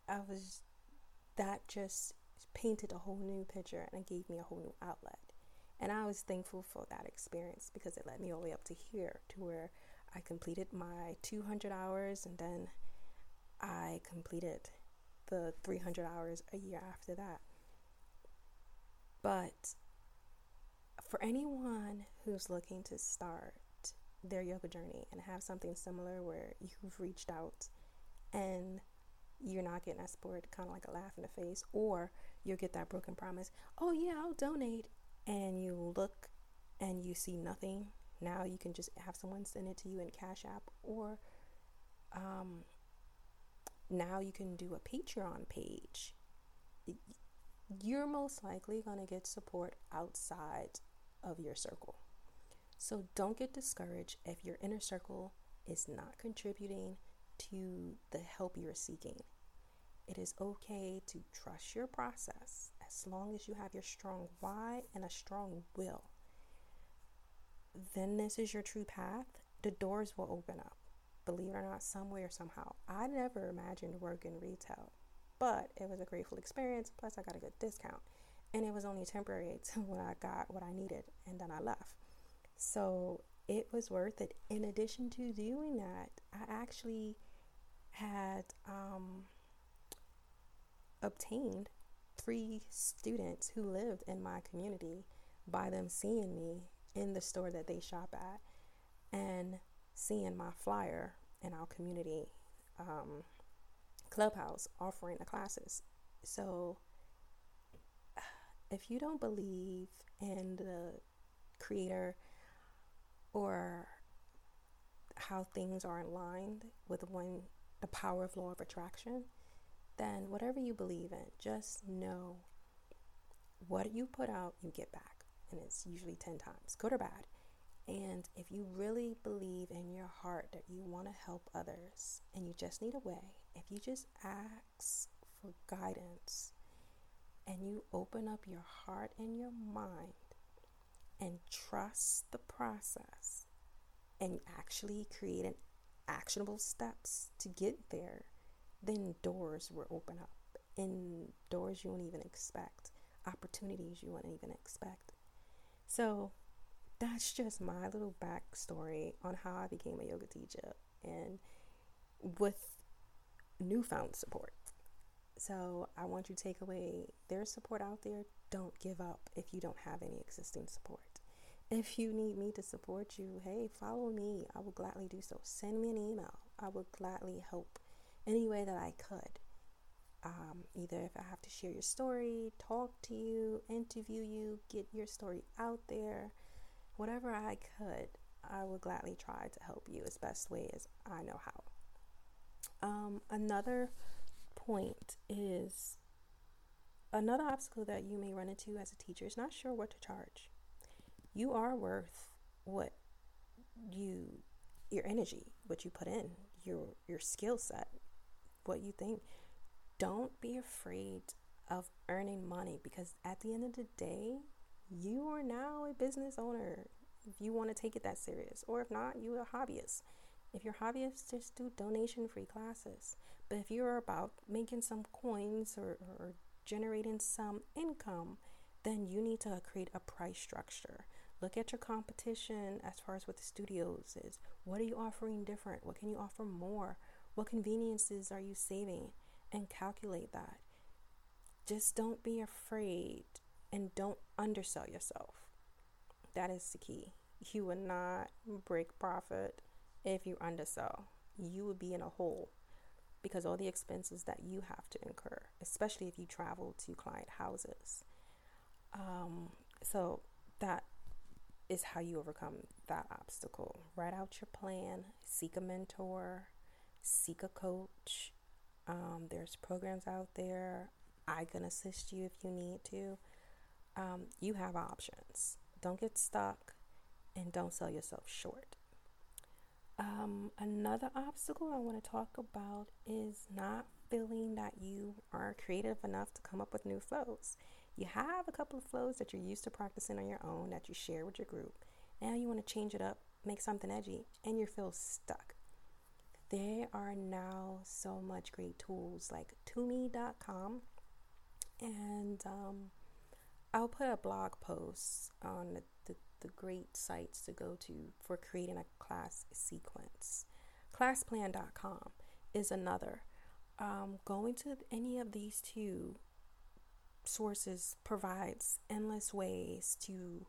I 0.08 0.20
was, 0.28 0.60
that 1.36 1.66
just 1.68 2.14
painted 2.54 2.92
a 2.92 2.98
whole 2.98 3.18
new 3.18 3.44
picture 3.44 3.88
and 3.92 4.02
it 4.02 4.08
gave 4.08 4.28
me 4.28 4.38
a 4.38 4.42
whole 4.42 4.58
new 4.58 4.74
outlet. 4.80 5.18
And 5.80 5.90
I 5.90 6.06
was 6.06 6.20
thankful 6.22 6.62
for 6.62 6.86
that 6.88 7.06
experience 7.06 7.70
because 7.74 7.96
it 7.96 8.06
led 8.06 8.20
me 8.20 8.32
all 8.32 8.40
the 8.40 8.46
way 8.48 8.52
up 8.52 8.64
to 8.64 8.74
here 8.74 9.20
to 9.30 9.44
where 9.44 9.70
I 10.14 10.20
completed 10.20 10.68
my 10.72 11.16
200 11.22 11.72
hours 11.72 12.26
and 12.26 12.38
then 12.38 12.68
I 13.60 14.00
completed 14.08 14.70
the 15.26 15.54
300 15.64 16.06
hours 16.06 16.42
a 16.52 16.58
year 16.58 16.80
after 16.88 17.14
that. 17.14 17.40
But 19.22 19.74
for 21.08 21.22
anyone 21.22 22.04
who's 22.24 22.50
looking 22.50 22.82
to 22.84 22.98
start 22.98 23.54
their 24.22 24.42
yoga 24.42 24.68
journey 24.68 25.06
and 25.12 25.20
have 25.20 25.42
something 25.42 25.74
similar 25.74 26.22
where 26.22 26.54
you've 26.60 26.98
reached 27.00 27.30
out 27.30 27.68
and 28.32 28.80
you're 29.40 29.62
not 29.62 29.84
getting 29.84 30.00
that 30.00 30.10
support, 30.10 30.46
kind 30.50 30.68
of 30.68 30.74
like 30.74 30.86
a 30.86 30.90
laugh 30.90 31.12
in 31.16 31.22
the 31.22 31.28
face, 31.28 31.62
or 31.72 32.10
you'll 32.44 32.56
get 32.56 32.72
that 32.72 32.88
broken 32.88 33.14
promise, 33.14 33.50
oh 33.80 33.92
yeah, 33.92 34.14
I'll 34.16 34.32
donate, 34.34 34.88
and 35.26 35.60
you 35.60 35.92
look 35.96 36.28
and 36.80 37.02
you 37.02 37.14
see 37.14 37.36
nothing. 37.36 37.86
Now 38.24 38.44
you 38.44 38.58
can 38.58 38.72
just 38.72 38.90
have 38.96 39.16
someone 39.16 39.44
send 39.44 39.68
it 39.68 39.76
to 39.78 39.88
you 39.88 40.00
in 40.00 40.10
Cash 40.10 40.44
App, 40.46 40.62
or 40.82 41.18
um, 42.16 42.64
now 43.90 44.18
you 44.18 44.32
can 44.32 44.56
do 44.56 44.74
a 44.74 44.88
Patreon 44.88 45.48
page. 45.48 46.14
You're 47.82 48.06
most 48.06 48.42
likely 48.42 48.82
going 48.82 48.98
to 48.98 49.06
get 49.06 49.26
support 49.26 49.74
outside 49.92 50.80
of 51.22 51.38
your 51.38 51.54
circle. 51.54 51.96
So 52.78 53.04
don't 53.14 53.38
get 53.38 53.52
discouraged 53.52 54.16
if 54.24 54.44
your 54.44 54.56
inner 54.62 54.80
circle 54.80 55.32
is 55.66 55.86
not 55.88 56.18
contributing 56.18 56.96
to 57.50 57.94
the 58.10 58.18
help 58.18 58.56
you're 58.56 58.74
seeking. 58.74 59.20
It 60.06 60.18
is 60.18 60.34
okay 60.40 61.00
to 61.06 61.20
trust 61.32 61.74
your 61.74 61.86
process 61.86 62.72
as 62.86 63.06
long 63.06 63.34
as 63.34 63.48
you 63.48 63.54
have 63.54 63.72
your 63.72 63.82
strong 63.82 64.28
why 64.40 64.82
and 64.94 65.04
a 65.04 65.10
strong 65.10 65.62
will. 65.76 66.04
Then 67.94 68.16
this 68.16 68.38
is 68.38 68.52
your 68.52 68.62
true 68.62 68.84
path. 68.84 69.26
The 69.62 69.72
doors 69.72 70.14
will 70.16 70.28
open 70.30 70.60
up. 70.60 70.76
Believe 71.24 71.50
it 71.50 71.56
or 71.56 71.62
not, 71.62 71.82
somewhere, 71.82 72.28
somehow. 72.30 72.74
I 72.88 73.06
never 73.06 73.48
imagined 73.48 74.00
working 74.00 74.38
retail, 74.40 74.92
but 75.38 75.70
it 75.76 75.88
was 75.88 76.00
a 76.00 76.04
grateful 76.04 76.38
experience. 76.38 76.90
Plus, 76.96 77.16
I 77.18 77.22
got 77.22 77.36
a 77.36 77.40
good 77.40 77.58
discount. 77.58 78.00
And 78.52 78.64
it 78.64 78.72
was 78.72 78.84
only 78.84 79.04
temporary 79.04 79.48
when 79.76 79.98
I 79.98 80.12
got 80.20 80.52
what 80.52 80.62
I 80.62 80.72
needed, 80.72 81.04
and 81.26 81.40
then 81.40 81.50
I 81.50 81.60
left. 81.60 81.94
So 82.56 83.22
it 83.48 83.68
was 83.72 83.90
worth 83.90 84.20
it. 84.20 84.34
In 84.48 84.64
addition 84.64 85.10
to 85.10 85.32
doing 85.32 85.76
that, 85.76 86.10
I 86.32 86.44
actually 86.48 87.16
had 87.90 88.44
um, 88.68 89.24
obtained 91.02 91.70
three 92.16 92.62
students 92.70 93.50
who 93.54 93.62
lived 93.62 94.02
in 94.06 94.22
my 94.22 94.40
community 94.48 95.04
by 95.46 95.70
them 95.70 95.88
seeing 95.88 96.34
me 96.34 96.62
in 96.94 97.12
the 97.12 97.20
store 97.20 97.50
that 97.50 97.66
they 97.66 97.80
shop 97.80 98.14
at 98.14 98.40
and 99.12 99.58
seeing 99.94 100.36
my 100.36 100.50
flyer 100.56 101.14
in 101.42 101.52
our 101.52 101.66
community 101.66 102.28
um, 102.78 103.22
clubhouse 104.10 104.68
offering 104.80 105.16
the 105.18 105.24
classes. 105.24 105.82
So, 106.22 106.78
if 108.70 108.90
you 108.90 108.98
don't 108.98 109.20
believe 109.20 109.88
in 110.20 110.56
the 110.56 110.92
creator 111.58 112.16
or 113.32 113.86
how 115.16 115.46
things 115.54 115.84
are 115.84 116.00
aligned 116.00 116.64
with 116.88 117.08
one 117.10 117.42
the 117.80 117.86
power 117.88 118.24
of 118.24 118.36
law 118.36 118.50
of 118.50 118.60
attraction, 118.60 119.24
then 119.98 120.30
whatever 120.30 120.58
you 120.58 120.72
believe 120.72 121.12
in, 121.12 121.26
just 121.38 121.86
know 121.86 122.36
what 123.68 123.92
you 123.94 124.06
put 124.06 124.30
out, 124.30 124.54
you 124.62 124.70
get 124.70 124.90
back. 124.90 125.13
And 125.54 125.62
it's 125.62 125.86
usually 125.86 126.16
10 126.16 126.38
times, 126.38 126.74
good 126.76 126.92
or 126.92 126.98
bad. 126.98 127.28
And 127.86 128.28
if 128.34 128.50
you 128.50 128.66
really 128.74 129.14
believe 129.22 129.70
in 129.70 129.88
your 129.88 130.10
heart 130.22 130.48
that 130.52 130.64
you 130.68 130.82
want 130.82 131.06
to 131.06 131.12
help 131.24 131.48
others 131.54 132.22
and 132.34 132.48
you 132.48 132.54
just 132.58 132.82
need 132.82 132.94
a 132.94 133.08
way, 133.08 133.36
if 133.54 133.62
you 133.70 133.78
just 133.78 134.08
ask 134.24 135.08
for 135.40 135.52
guidance 135.68 136.52
and 137.46 137.62
you 137.62 137.84
open 137.92 138.26
up 138.26 138.40
your 138.48 138.64
heart 138.66 139.12
and 139.16 139.38
your 139.38 139.52
mind 139.52 140.14
and 141.20 141.38
trust 141.50 142.24
the 142.32 142.38
process 142.38 143.46
and 144.20 144.40
actually 144.58 145.06
create 145.16 145.44
an 145.44 145.54
actionable 146.08 146.58
steps 146.58 147.28
to 147.38 147.48
get 147.48 147.78
there, 147.90 148.24
then 148.82 149.14
doors 149.22 149.70
will 149.72 149.86
open 149.90 150.16
up 150.20 150.30
in 150.76 151.28
doors 151.48 151.84
you 151.84 151.90
won't 151.90 152.02
even 152.02 152.22
expect, 152.22 152.90
opportunities 153.26 154.02
you 154.02 154.10
won't 154.10 154.26
even 154.26 154.50
expect. 154.50 155.13
So 155.94 156.32
that's 156.98 157.32
just 157.32 157.60
my 157.60 157.86
little 157.86 158.16
backstory 158.20 159.12
on 159.22 159.36
how 159.44 159.54
I 159.54 159.68
became 159.68 160.00
a 160.00 160.04
yoga 160.04 160.26
teacher 160.26 160.74
and 161.04 161.38
with 162.20 162.78
newfound 163.60 164.16
support. 164.16 164.54
So 165.38 165.88
I 165.96 166.06
want 166.06 166.28
you 166.28 166.34
to 166.34 166.42
take 166.42 166.60
away 166.60 167.10
there's 167.28 167.52
support 167.52 167.80
out 167.80 168.02
there. 168.02 168.22
Don't 168.50 168.76
give 168.80 169.00
up 169.00 169.30
if 169.36 169.44
you 169.52 169.60
don't 169.60 169.78
have 169.84 170.02
any 170.02 170.18
existing 170.18 170.66
support. 170.66 171.20
If 171.70 171.96
you 171.96 172.12
need 172.12 172.38
me 172.38 172.50
to 172.56 172.62
support 172.62 173.16
you, 173.16 173.40
hey, 173.44 173.68
follow 173.78 174.10
me. 174.10 174.46
I 174.56 174.62
will 174.62 174.72
gladly 174.72 175.06
do 175.06 175.20
so. 175.20 175.38
Send 175.44 175.80
me 175.80 175.90
an 175.90 175.96
email. 175.96 176.40
I 176.58 176.70
would 176.70 176.90
gladly 176.90 177.44
help 177.48 177.78
any 178.26 178.48
way 178.48 178.64
that 178.64 178.76
I 178.76 178.94
could. 178.98 179.38
Um, 180.24 180.64
either 180.74 181.02
if 181.02 181.12
I 181.18 181.22
have 181.28 181.42
to 181.42 181.50
share 181.50 181.70
your 181.70 181.82
story, 181.82 182.52
talk 182.58 183.00
to 183.02 183.14
you, 183.14 183.60
interview 183.68 184.22
you, 184.22 184.58
get 184.70 184.86
your 184.92 185.06
story 185.06 185.44
out 185.58 185.80
there, 185.88 186.32
whatever 186.96 187.34
I 187.34 187.58
could, 187.76 188.08
I 188.42 188.64
would 188.64 188.80
gladly 188.80 189.16
try 189.22 189.48
to 189.52 189.62
help 189.62 189.84
you 189.86 190.02
as 190.06 190.16
best 190.16 190.50
way 190.50 190.70
as 190.74 190.88
I 191.04 191.22
know 191.22 191.40
how. 191.44 192.88
Um, 192.88 193.20
another 193.30 193.90
point 194.54 195.16
is 195.28 195.98
another 197.12 197.44
obstacle 197.44 197.84
that 197.84 198.04
you 198.04 198.18
may 198.18 198.32
run 198.32 198.48
into 198.48 198.76
as 198.78 198.92
a 198.92 198.96
teacher 198.96 199.26
is 199.26 199.36
not 199.36 199.52
sure 199.52 199.74
what 199.74 199.90
to 199.90 200.00
charge. 200.00 200.50
You 201.34 201.52
are 201.52 201.74
worth 201.76 202.28
what 202.64 202.92
you 203.90 204.38
your 204.90 205.06
energy, 205.06 205.52
what 205.66 205.84
you 205.84 205.90
put 205.90 206.06
in, 206.08 206.30
your 206.64 206.94
your 207.06 207.18
skill 207.18 207.58
set, 207.58 207.88
what 208.64 208.80
you 208.80 208.92
think. 208.92 209.22
Don't 209.98 210.38
be 210.40 210.56
afraid 210.56 211.22
of 211.70 211.90
earning 212.08 212.48
money 212.48 212.80
because 212.82 213.14
at 213.24 213.40
the 213.40 213.54
end 213.54 213.64
of 213.64 213.74
the 213.74 213.86
day, 213.96 214.38
you 214.90 215.28
are 215.28 215.42
now 215.42 215.84
a 215.84 215.94
business 215.94 216.34
owner. 216.38 216.86
If 217.26 217.40
you 217.40 217.52
want 217.52 217.68
to 217.68 217.80
take 217.80 217.96
it 217.96 218.02
that 218.02 218.18
serious, 218.18 218.64
or 218.66 218.80
if 218.80 218.90
not, 218.90 219.14
you're 219.22 219.40
a 219.40 219.46
hobbyist. 219.46 220.02
If 220.52 220.64
you're 220.64 220.74
hobbyist, 220.74 221.30
just 221.30 221.56
do 221.56 221.70
donation 221.76 222.28
free 222.28 222.44
classes. 222.44 223.16
But 223.48 223.58
if 223.58 223.70
you're 223.70 223.96
about 223.96 224.32
making 224.48 224.82
some 224.82 225.04
coins 225.12 225.76
or, 225.78 225.96
or 226.18 226.34
generating 226.64 227.20
some 227.20 227.62
income, 227.76 228.38
then 228.82 229.06
you 229.06 229.22
need 229.22 229.40
to 229.40 229.60
create 229.64 229.90
a 229.94 230.00
price 230.00 230.38
structure. 230.38 231.06
Look 231.40 231.56
at 231.56 231.72
your 231.72 231.78
competition 231.78 232.80
as 232.84 232.94
far 233.04 233.16
as 233.16 233.26
what 233.26 233.36
the 233.36 233.42
studios 233.42 234.16
is. 234.24 234.38
What 234.64 234.80
are 234.80 234.84
you 234.84 234.96
offering 234.96 235.44
different? 235.44 235.84
What 235.86 235.98
can 235.98 236.08
you 236.08 236.18
offer 236.18 236.44
more? 236.44 236.96
What 237.34 237.48
conveniences 237.48 238.30
are 238.30 238.40
you 238.40 238.54
saving? 238.54 239.10
And 239.54 239.70
calculate 239.70 240.32
that. 240.32 240.58
Just 241.64 241.94
don't 241.94 242.22
be 242.22 242.40
afraid 242.40 243.24
and 243.72 243.94
don't 243.94 244.18
undersell 244.36 244.86
yourself. 244.88 245.46
That 246.34 246.50
is 246.50 246.68
the 246.72 246.78
key. 246.78 247.12
You 247.52 247.64
will 247.64 247.76
not 247.76 248.30
break 248.66 248.98
profit 248.98 249.62
if 250.04 250.26
you 250.26 250.36
undersell. 250.40 251.06
You 251.38 251.64
will 251.64 251.74
be 251.74 251.94
in 251.94 252.02
a 252.02 252.08
hole 252.08 252.50
because 253.22 253.46
all 253.46 253.56
the 253.56 253.68
expenses 253.68 254.24
that 254.24 254.40
you 254.42 254.62
have 254.68 254.90
to 254.90 254.98
incur, 255.06 255.38
especially 255.62 256.08
if 256.08 256.18
you 256.18 256.26
travel 256.26 256.74
to 256.84 256.94
client 256.94 257.28
houses. 257.38 258.04
Um, 258.92 259.50
so 259.82 260.20
that 260.58 260.84
is 261.68 261.82
how 261.82 262.00
you 262.00 262.18
overcome 262.18 262.56
that 262.88 263.06
obstacle. 263.10 263.86
Write 263.96 264.14
out 264.14 264.38
your 264.40 264.48
plan, 264.52 265.04
seek 265.24 265.56
a 265.56 265.60
mentor, 265.60 266.48
seek 267.02 267.42
a 267.42 267.48
coach. 267.48 268.33
Um, 268.86 269.28
there's 269.30 269.56
programs 269.56 270.06
out 270.06 270.28
there. 270.34 270.90
I 271.26 271.44
can 271.44 271.64
assist 271.64 272.12
you 272.12 272.24
if 272.26 272.44
you 272.44 272.50
need 272.50 272.80
to. 272.90 273.18
Um, 273.96 274.26
you 274.40 274.54
have 274.54 274.76
options. 274.76 275.56
Don't 275.80 276.00
get 276.00 276.18
stuck 276.18 276.74
and 277.36 277.52
don't 277.52 277.72
sell 277.72 277.90
yourself 277.90 278.24
short. 278.26 278.76
Um, 279.98 280.50
another 280.58 281.10
obstacle 281.14 281.70
I 281.72 281.78
want 281.78 282.02
to 282.02 282.10
talk 282.10 282.36
about 282.36 282.88
is 283.06 283.46
not 283.54 283.86
feeling 284.10 284.54
that 284.56 284.74
you 284.80 285.14
are 285.32 285.54
creative 285.64 285.98
enough 286.04 286.34
to 286.34 286.42
come 286.42 286.60
up 286.60 286.72
with 286.72 286.84
new 286.84 287.00
flows. 287.00 287.56
You 287.96 288.06
have 288.06 288.48
a 288.48 288.52
couple 288.52 288.78
of 288.78 288.84
flows 288.84 289.18
that 289.18 289.32
you're 289.32 289.42
used 289.42 289.64
to 289.64 289.70
practicing 289.70 290.18
on 290.18 290.28
your 290.28 290.40
own 290.44 290.70
that 290.70 290.88
you 290.88 290.94
share 290.94 291.24
with 291.24 291.38
your 291.38 291.46
group. 291.46 291.74
Now 292.20 292.34
you 292.34 292.48
want 292.48 292.64
to 292.64 292.72
change 292.72 292.94
it 292.94 293.00
up, 293.00 293.18
make 293.44 293.60
something 293.60 293.90
edgy, 293.90 294.26
and 294.44 294.58
you 294.58 294.66
feel 294.66 294.90
stuck. 294.92 295.53
There 296.54 296.86
are 296.92 297.16
now 297.16 297.80
so 297.82 298.20
much 298.20 298.52
great 298.52 298.78
tools 298.78 299.30
like 299.32 299.56
Tummee.com, 299.66 300.82
and 301.80 302.40
um, 302.46 302.76
I'll 303.72 303.88
put 303.88 304.06
a 304.06 304.16
blog 304.16 304.52
post 304.60 305.32
on 305.42 305.74
the, 305.74 305.82
the, 306.06 306.14
the 306.42 306.48
great 306.54 306.96
sites 306.96 307.40
to 307.46 307.52
go 307.52 307.76
to 307.86 308.12
for 308.24 308.36
creating 308.36 308.76
a 308.76 308.84
class 309.00 309.46
sequence. 309.52 310.46
ClassPlan.com 310.96 312.10
is 312.54 312.70
another. 312.70 313.22
Um, 313.80 314.20
going 314.24 314.54
to 314.62 314.76
any 314.92 315.18
of 315.18 315.32
these 315.32 315.60
two 315.60 316.14
sources 317.24 317.96
provides 318.04 318.78
endless 318.88 319.34
ways 319.34 319.96
to 320.02 320.46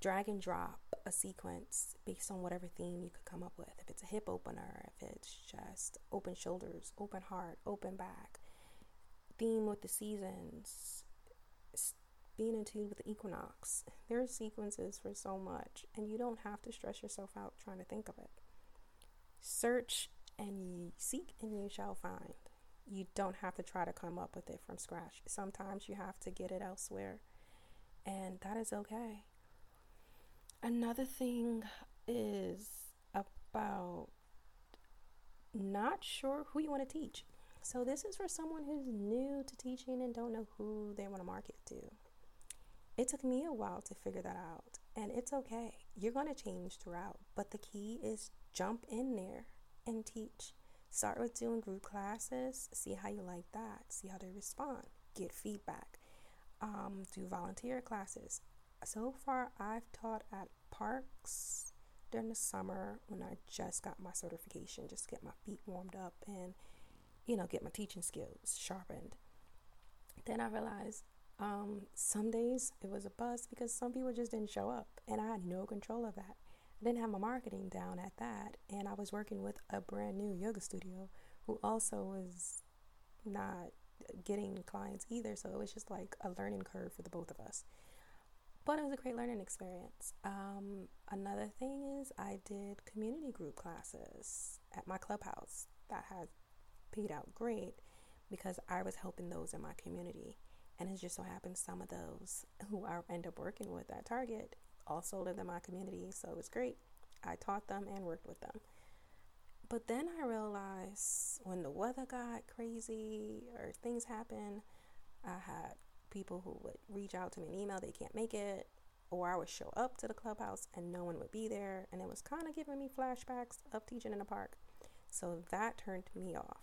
drag 0.00 0.28
and 0.28 0.40
drop 0.40 0.80
a 1.04 1.12
sequence 1.12 1.94
based 2.06 2.30
on 2.30 2.42
whatever 2.42 2.66
theme 2.66 3.02
you 3.02 3.10
could 3.10 3.24
come 3.24 3.42
up 3.42 3.52
with. 3.56 3.74
If 3.78 3.90
it's 3.90 4.02
a 4.02 4.06
hip 4.06 4.28
opener, 4.28 4.82
if 4.86 5.08
it's 5.08 5.36
just 5.50 5.98
open 6.10 6.34
shoulders, 6.34 6.92
open 6.98 7.22
heart, 7.22 7.58
open 7.66 7.96
back, 7.96 8.40
theme 9.38 9.66
with 9.66 9.82
the 9.82 9.88
seasons, 9.88 11.04
being 12.36 12.54
in 12.54 12.64
tune 12.64 12.88
with 12.88 12.98
the 12.98 13.10
equinox. 13.10 13.84
There 14.08 14.20
are 14.20 14.26
sequences 14.26 14.98
for 15.00 15.14
so 15.14 15.38
much, 15.38 15.86
and 15.96 16.08
you 16.08 16.18
don't 16.18 16.40
have 16.40 16.60
to 16.62 16.72
stress 16.72 17.00
yourself 17.00 17.30
out 17.36 17.54
trying 17.62 17.78
to 17.78 17.84
think 17.84 18.08
of 18.08 18.18
it. 18.18 18.30
Search 19.40 20.10
and 20.36 20.60
you 20.60 20.90
seek, 20.96 21.34
and 21.40 21.54
you 21.54 21.68
shall 21.68 21.94
find 21.94 22.34
you 22.90 23.06
don't 23.14 23.36
have 23.36 23.54
to 23.54 23.62
try 23.62 23.84
to 23.84 23.92
come 23.92 24.18
up 24.18 24.34
with 24.34 24.50
it 24.50 24.60
from 24.66 24.78
scratch. 24.78 25.22
Sometimes 25.28 25.88
you 25.88 25.94
have 25.94 26.18
to 26.20 26.30
get 26.32 26.50
it 26.50 26.60
elsewhere, 26.60 27.20
and 28.04 28.40
that 28.40 28.56
is 28.56 28.72
okay. 28.72 29.26
Another 30.62 31.04
thing 31.04 31.62
is 32.06 32.68
about 33.14 34.08
not 35.54 36.04
sure 36.04 36.44
who 36.48 36.60
you 36.60 36.70
want 36.70 36.86
to 36.86 36.98
teach. 36.98 37.24
So 37.62 37.84
this 37.84 38.04
is 38.04 38.16
for 38.16 38.28
someone 38.28 38.64
who's 38.64 38.86
new 38.86 39.42
to 39.46 39.56
teaching 39.56 40.02
and 40.02 40.14
don't 40.14 40.32
know 40.32 40.46
who 40.56 40.94
they 40.96 41.08
want 41.08 41.18
to 41.18 41.24
market 41.24 41.56
to. 41.66 41.76
It 42.96 43.08
took 43.08 43.24
me 43.24 43.44
a 43.46 43.52
while 43.52 43.80
to 43.82 43.94
figure 43.94 44.22
that 44.22 44.36
out, 44.36 44.78
and 44.94 45.10
it's 45.10 45.32
okay. 45.32 45.76
You're 45.96 46.12
going 46.12 46.32
to 46.32 46.42
change 46.42 46.76
throughout, 46.78 47.18
but 47.34 47.50
the 47.50 47.58
key 47.58 47.98
is 48.02 48.30
jump 48.52 48.84
in 48.90 49.16
there 49.16 49.46
and 49.86 50.04
teach. 50.04 50.52
Start 50.90 51.18
with 51.18 51.38
doing 51.38 51.60
group 51.60 51.82
classes, 51.82 52.68
see 52.74 52.94
how 52.94 53.08
you 53.08 53.22
like 53.22 53.50
that, 53.52 53.84
see 53.88 54.08
how 54.08 54.18
they 54.18 54.30
respond, 54.34 54.82
get 55.14 55.32
feedback. 55.32 55.98
Um, 56.60 57.04
do 57.14 57.26
volunteer 57.26 57.80
classes. 57.80 58.42
So 58.84 59.12
far, 59.24 59.50
I've 59.58 59.90
taught 59.92 60.22
at 60.32 60.48
parks 60.70 61.72
during 62.10 62.28
the 62.28 62.34
summer 62.34 62.98
when 63.06 63.22
I 63.22 63.36
just 63.48 63.82
got 63.82 64.00
my 64.00 64.12
certification, 64.12 64.88
just 64.88 65.08
get 65.08 65.22
my 65.22 65.32
feet 65.44 65.60
warmed 65.66 65.94
up 65.94 66.14
and, 66.26 66.54
you 67.26 67.36
know, 67.36 67.46
get 67.46 67.62
my 67.62 67.70
teaching 67.70 68.02
skills 68.02 68.56
sharpened. 68.58 69.16
Then 70.24 70.40
I 70.40 70.48
realized 70.48 71.04
um, 71.38 71.82
some 71.94 72.30
days 72.30 72.72
it 72.82 72.90
was 72.90 73.06
a 73.06 73.10
bust 73.10 73.48
because 73.50 73.72
some 73.72 73.92
people 73.92 74.12
just 74.12 74.30
didn't 74.30 74.50
show 74.50 74.70
up, 74.70 74.88
and 75.08 75.20
I 75.20 75.26
had 75.26 75.44
no 75.44 75.66
control 75.66 76.04
of 76.04 76.14
that. 76.16 76.36
I 76.80 76.84
didn't 76.84 77.00
have 77.00 77.10
my 77.10 77.18
marketing 77.18 77.68
down 77.68 77.98
at 77.98 78.12
that, 78.18 78.56
and 78.70 78.88
I 78.88 78.94
was 78.94 79.12
working 79.12 79.42
with 79.42 79.58
a 79.70 79.80
brand 79.80 80.16
new 80.18 80.32
yoga 80.32 80.60
studio 80.60 81.08
who 81.46 81.58
also 81.62 82.02
was 82.02 82.62
not 83.24 83.72
getting 84.24 84.62
clients 84.66 85.06
either. 85.10 85.36
So 85.36 85.50
it 85.50 85.58
was 85.58 85.72
just 85.72 85.90
like 85.90 86.16
a 86.22 86.30
learning 86.38 86.62
curve 86.62 86.92
for 86.92 87.02
the 87.02 87.10
both 87.10 87.30
of 87.30 87.38
us. 87.40 87.64
But 88.64 88.78
it 88.78 88.84
was 88.84 88.92
a 88.92 88.96
great 88.96 89.16
learning 89.16 89.40
experience. 89.40 90.12
Um, 90.22 90.88
another 91.10 91.48
thing 91.58 92.00
is, 92.00 92.12
I 92.18 92.38
did 92.44 92.84
community 92.84 93.32
group 93.32 93.56
classes 93.56 94.60
at 94.76 94.86
my 94.86 94.98
clubhouse 94.98 95.66
that 95.88 96.04
has 96.10 96.28
paid 96.92 97.10
out 97.10 97.34
great 97.34 97.74
because 98.30 98.60
I 98.68 98.82
was 98.82 98.96
helping 98.96 99.28
those 99.28 99.54
in 99.54 99.62
my 99.62 99.72
community. 99.82 100.36
And 100.78 100.88
it 100.88 101.00
just 101.00 101.16
so 101.16 101.22
happens 101.22 101.60
some 101.60 101.82
of 101.82 101.88
those 101.88 102.46
who 102.70 102.86
I 102.86 103.00
end 103.12 103.26
up 103.26 103.38
working 103.38 103.72
with 103.72 103.90
at 103.90 104.06
Target 104.06 104.56
also 104.86 105.22
lived 105.22 105.38
in 105.38 105.46
my 105.46 105.60
community, 105.60 106.10
so 106.10 106.28
it 106.30 106.36
was 106.36 106.48
great. 106.48 106.76
I 107.24 107.36
taught 107.36 107.68
them 107.68 107.86
and 107.94 108.04
worked 108.04 108.26
with 108.26 108.40
them. 108.40 108.60
But 109.68 109.86
then 109.86 110.08
I 110.20 110.26
realized 110.26 111.40
when 111.44 111.62
the 111.62 111.70
weather 111.70 112.04
got 112.04 112.42
crazy 112.54 113.44
or 113.54 113.72
things 113.82 114.04
happen, 114.04 114.62
I 115.24 115.38
had 115.46 115.74
people 116.10 116.42
who 116.44 116.58
would 116.62 116.78
reach 116.88 117.14
out 117.14 117.32
to 117.32 117.40
me 117.40 117.46
and 117.46 117.54
email 117.56 117.80
they 117.80 117.92
can't 117.92 118.14
make 118.14 118.34
it, 118.34 118.68
or 119.10 119.32
I 119.32 119.36
would 119.36 119.48
show 119.48 119.72
up 119.76 119.96
to 119.98 120.08
the 120.08 120.14
clubhouse 120.14 120.68
and 120.74 120.92
no 120.92 121.04
one 121.04 121.18
would 121.18 121.32
be 121.32 121.48
there, 121.48 121.86
and 121.92 122.00
it 122.00 122.08
was 122.08 122.20
kind 122.20 122.46
of 122.48 122.54
giving 122.54 122.78
me 122.78 122.88
flashbacks 122.88 123.58
of 123.72 123.86
teaching 123.86 124.12
in 124.12 124.18
the 124.18 124.24
park. 124.24 124.56
So 125.10 125.42
that 125.50 125.78
turned 125.78 126.04
me 126.14 126.36
off, 126.36 126.62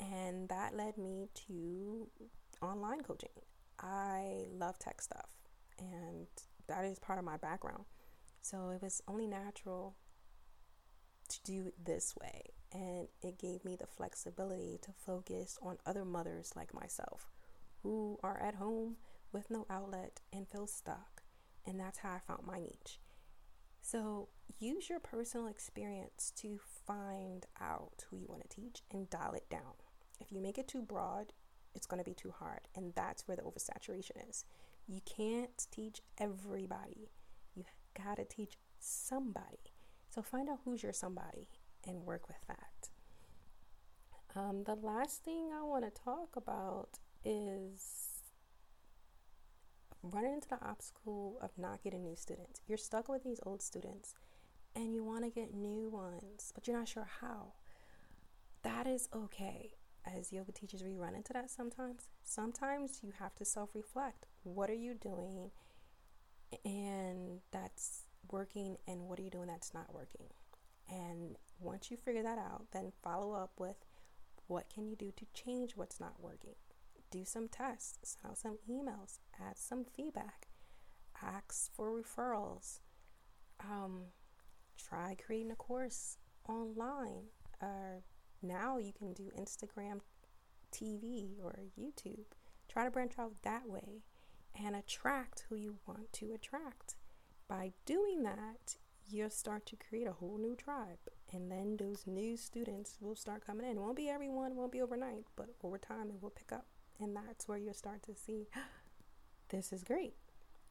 and 0.00 0.48
that 0.48 0.76
led 0.76 0.98
me 0.98 1.28
to 1.46 2.08
online 2.62 3.02
coaching. 3.02 3.30
I 3.80 4.46
love 4.52 4.78
tech 4.78 5.00
stuff, 5.00 5.28
and 5.78 6.26
that 6.66 6.84
is 6.84 6.98
part 6.98 7.18
of 7.18 7.24
my 7.24 7.36
background. 7.36 7.84
So 8.40 8.70
it 8.70 8.82
was 8.82 9.02
only 9.08 9.26
natural 9.26 9.96
to 11.28 11.42
do 11.42 11.66
it 11.68 11.84
this 11.84 12.14
way. 12.20 12.42
And 12.72 13.08
it 13.22 13.38
gave 13.38 13.64
me 13.64 13.76
the 13.76 13.86
flexibility 13.86 14.78
to 14.82 14.90
focus 14.92 15.58
on 15.62 15.78
other 15.86 16.04
mothers 16.04 16.52
like 16.56 16.74
myself 16.74 17.30
who 17.84 18.18
are 18.24 18.40
at 18.42 18.56
home 18.56 18.96
with 19.30 19.50
no 19.50 19.66
outlet 19.70 20.20
and 20.32 20.48
feel 20.48 20.66
stuck. 20.66 21.22
And 21.64 21.78
that's 21.78 21.98
how 21.98 22.10
I 22.10 22.18
found 22.26 22.46
my 22.46 22.58
niche. 22.58 22.98
So 23.80 24.28
use 24.58 24.88
your 24.88 24.98
personal 24.98 25.46
experience 25.46 26.32
to 26.38 26.58
find 26.86 27.46
out 27.60 28.04
who 28.10 28.16
you 28.16 28.26
want 28.28 28.42
to 28.42 28.48
teach 28.48 28.82
and 28.90 29.08
dial 29.10 29.34
it 29.34 29.48
down. 29.48 29.74
If 30.20 30.32
you 30.32 30.40
make 30.40 30.58
it 30.58 30.66
too 30.66 30.82
broad, 30.82 31.34
it's 31.74 31.86
going 31.86 32.02
to 32.02 32.08
be 32.08 32.14
too 32.14 32.32
hard. 32.36 32.60
And 32.74 32.94
that's 32.94 33.28
where 33.28 33.36
the 33.36 33.42
oversaturation 33.42 34.28
is. 34.28 34.44
You 34.86 35.00
can't 35.04 35.66
teach 35.70 36.00
everybody, 36.18 37.10
you 37.54 37.64
got 38.02 38.16
to 38.16 38.24
teach 38.24 38.56
somebody. 38.78 39.72
So 40.10 40.22
find 40.22 40.48
out 40.48 40.60
who's 40.64 40.82
your 40.82 40.92
somebody 40.92 41.48
and 41.86 42.04
work 42.06 42.28
with 42.28 42.38
that. 42.48 42.88
Um, 44.36 44.64
the 44.64 44.74
last 44.74 45.22
thing 45.24 45.50
I 45.54 45.62
want 45.62 45.84
to 45.84 46.02
talk 46.02 46.36
about 46.36 46.98
is 47.24 48.22
running 50.02 50.34
into 50.34 50.48
the 50.48 50.62
obstacle 50.62 51.38
of 51.40 51.50
not 51.56 51.82
getting 51.82 52.04
new 52.04 52.16
students. 52.16 52.60
You're 52.66 52.78
stuck 52.78 53.08
with 53.08 53.24
these 53.24 53.40
old 53.44 53.62
students 53.62 54.14
and 54.76 54.92
you 54.92 55.04
want 55.04 55.24
to 55.24 55.30
get 55.30 55.54
new 55.54 55.88
ones, 55.88 56.52
but 56.54 56.66
you're 56.66 56.76
not 56.76 56.88
sure 56.88 57.08
how. 57.20 57.52
That 58.62 58.86
is 58.86 59.08
okay. 59.14 59.74
As 60.06 60.32
yoga 60.32 60.52
teachers, 60.52 60.82
we 60.82 60.94
run 60.94 61.14
into 61.14 61.32
that 61.32 61.50
sometimes. 61.50 62.08
Sometimes 62.22 63.00
you 63.02 63.12
have 63.18 63.34
to 63.36 63.44
self 63.44 63.70
reflect. 63.74 64.26
What 64.42 64.68
are 64.68 64.74
you 64.74 64.94
doing? 64.94 65.50
And 66.64 67.40
that's 67.52 68.02
working, 68.30 68.76
and 68.86 69.02
what 69.02 69.18
are 69.18 69.22
you 69.22 69.30
doing 69.30 69.46
that's 69.46 69.72
not 69.72 69.94
working? 69.94 70.26
And 70.90 71.36
once 71.58 71.90
you 71.90 71.96
figure 71.96 72.22
that 72.22 72.38
out, 72.38 72.66
then 72.72 72.92
follow 73.02 73.32
up 73.32 73.52
with 73.58 73.76
what 74.46 74.68
can 74.72 74.86
you 74.86 74.96
do 74.96 75.10
to 75.16 75.24
change 75.32 75.72
what's 75.74 76.00
not 76.00 76.20
working? 76.20 76.54
Do 77.14 77.24
some 77.24 77.46
tests, 77.46 77.96
send 78.02 78.32
out 78.32 78.38
some 78.38 78.58
emails, 78.68 79.20
add 79.40 79.56
some 79.56 79.84
feedback, 79.84 80.48
ask 81.22 81.72
for 81.72 81.92
referrals. 81.92 82.80
Um, 83.60 84.06
try 84.76 85.14
creating 85.24 85.52
a 85.52 85.54
course 85.54 86.18
online. 86.48 87.26
Uh, 87.62 88.00
now 88.42 88.78
you 88.78 88.92
can 88.92 89.12
do 89.12 89.30
Instagram 89.38 90.00
TV 90.72 91.36
or 91.40 91.60
YouTube. 91.78 92.24
Try 92.68 92.82
to 92.82 92.90
branch 92.90 93.12
out 93.16 93.34
that 93.42 93.68
way 93.68 94.02
and 94.60 94.74
attract 94.74 95.44
who 95.48 95.54
you 95.54 95.76
want 95.86 96.12
to 96.14 96.32
attract. 96.32 96.96
By 97.46 97.74
doing 97.86 98.24
that, 98.24 98.74
you'll 99.08 99.30
start 99.30 99.66
to 99.66 99.76
create 99.76 100.08
a 100.08 100.14
whole 100.14 100.36
new 100.36 100.56
tribe. 100.56 100.98
And 101.32 101.48
then 101.48 101.76
those 101.76 102.08
new 102.08 102.36
students 102.36 102.98
will 103.00 103.14
start 103.14 103.46
coming 103.46 103.66
in. 103.66 103.76
It 103.76 103.80
won't 103.80 103.94
be 103.94 104.08
everyone, 104.08 104.50
it 104.50 104.56
won't 104.56 104.72
be 104.72 104.82
overnight, 104.82 105.26
but 105.36 105.50
over 105.62 105.78
time 105.78 106.10
it 106.10 106.20
will 106.20 106.30
pick 106.30 106.50
up. 106.50 106.66
And 107.00 107.16
that's 107.16 107.48
where 107.48 107.58
you'll 107.58 107.74
start 107.74 108.02
to 108.04 108.14
see 108.14 108.46
this 109.48 109.72
is 109.72 109.82
great. 109.84 110.14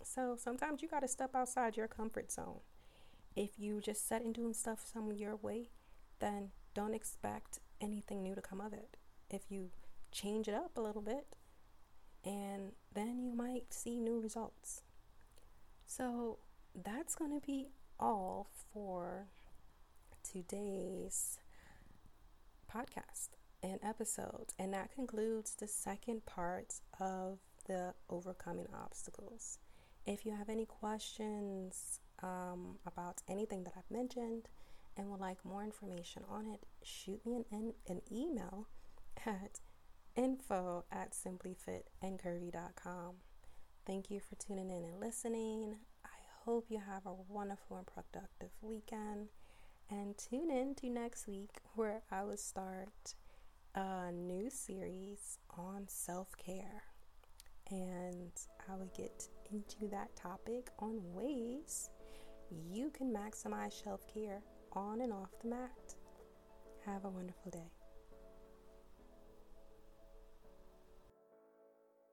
So 0.03 0.36
sometimes 0.38 0.81
you 0.81 0.88
got 0.88 1.01
to 1.01 1.07
step 1.07 1.36
outside 1.36 1.77
your 1.77 1.88
comfort 1.88 2.31
zone. 2.31 2.59
If 3.36 3.57
you 3.57 3.81
just 3.81 4.07
set 4.07 4.21
and 4.23 4.33
doing 4.33 4.53
stuff 4.53 4.86
some 4.91 5.12
your 5.12 5.36
way, 5.36 5.69
then 6.19 6.49
don't 6.73 6.93
expect 6.93 7.59
anything 7.81 8.21
new 8.21 8.36
to 8.36 8.41
come 8.41 8.62
of 8.62 8.73
it. 8.73 8.97
If 9.29 9.43
you 9.49 9.69
change 10.12 10.47
it 10.47 10.53
up 10.53 10.77
a 10.77 10.81
little 10.81 11.01
bit, 11.01 11.36
and 12.23 12.71
then 12.93 13.21
you 13.21 13.33
might 13.33 13.73
see 13.73 13.99
new 13.99 14.19
results. 14.19 14.81
So 15.86 16.39
that's 16.73 17.15
going 17.15 17.31
to 17.31 17.45
be 17.45 17.69
all 17.99 18.47
for 18.71 19.27
today's 20.23 21.38
podcast 22.71 23.42
and 23.63 23.80
episode. 23.82 24.54
And 24.60 24.73
that 24.73 24.93
concludes 24.93 25.56
the 25.56 25.67
second 25.67 26.26
part 26.26 26.82
of 26.99 27.39
the 27.65 27.93
overcoming 28.10 28.67
obstacles. 28.73 29.60
If 30.06 30.26
you 30.26 30.36
have 30.36 30.49
any 30.49 30.65
questions 30.65 32.02
um, 32.21 32.80
about 32.86 33.21
anything 33.30 33.63
that 33.63 33.73
I've 33.78 33.89
mentioned 33.89 34.49
and 34.97 35.10
would 35.10 35.21
like 35.21 35.45
more 35.45 35.63
information 35.63 36.23
on 36.30 36.45
it, 36.45 36.65
shoot 36.84 37.26
me 37.26 37.45
an, 37.52 37.73
an 37.88 38.02
email 38.12 38.67
at 39.26 39.62
info 40.15 40.86
at 40.91 41.12
simplyfitandcurvy.com. 41.12 43.15
Thank 43.86 44.12
you 44.12 44.19
for 44.19 44.36
tuning 44.36 44.69
in 44.69 44.84
and 44.84 44.99
listening. 44.99 45.78
I 46.06 46.10
hope 46.45 46.65
you 46.69 46.80
have 46.80 47.06
a 47.06 47.13
wonderful 47.13 47.78
and 47.78 47.88
productive 47.88 48.49
weekend. 48.62 49.30
And 49.89 50.17
tune 50.17 50.49
in 50.49 50.76
to 50.76 50.89
next 50.89 51.28
week 51.28 51.60
where 51.76 52.04
I 52.10 52.23
will 52.23 52.38
start 52.38 53.15
a 53.75 54.12
new 54.12 54.49
series 54.49 55.39
on 55.57 55.86
self 55.88 56.27
care. 56.38 56.83
And 57.71 58.31
I 58.69 58.75
will 58.75 58.91
get 58.95 59.27
into 59.51 59.88
that 59.89 60.15
topic 60.15 60.69
on 60.79 60.99
ways 61.13 61.89
you 62.69 62.91
can 62.91 63.13
maximize 63.13 63.83
self 63.83 64.01
care 64.13 64.41
on 64.73 65.01
and 65.01 65.12
off 65.12 65.31
the 65.41 65.49
mat. 65.49 65.95
Have 66.86 67.05
a 67.05 67.09
wonderful 67.09 67.51
day. 67.51 67.83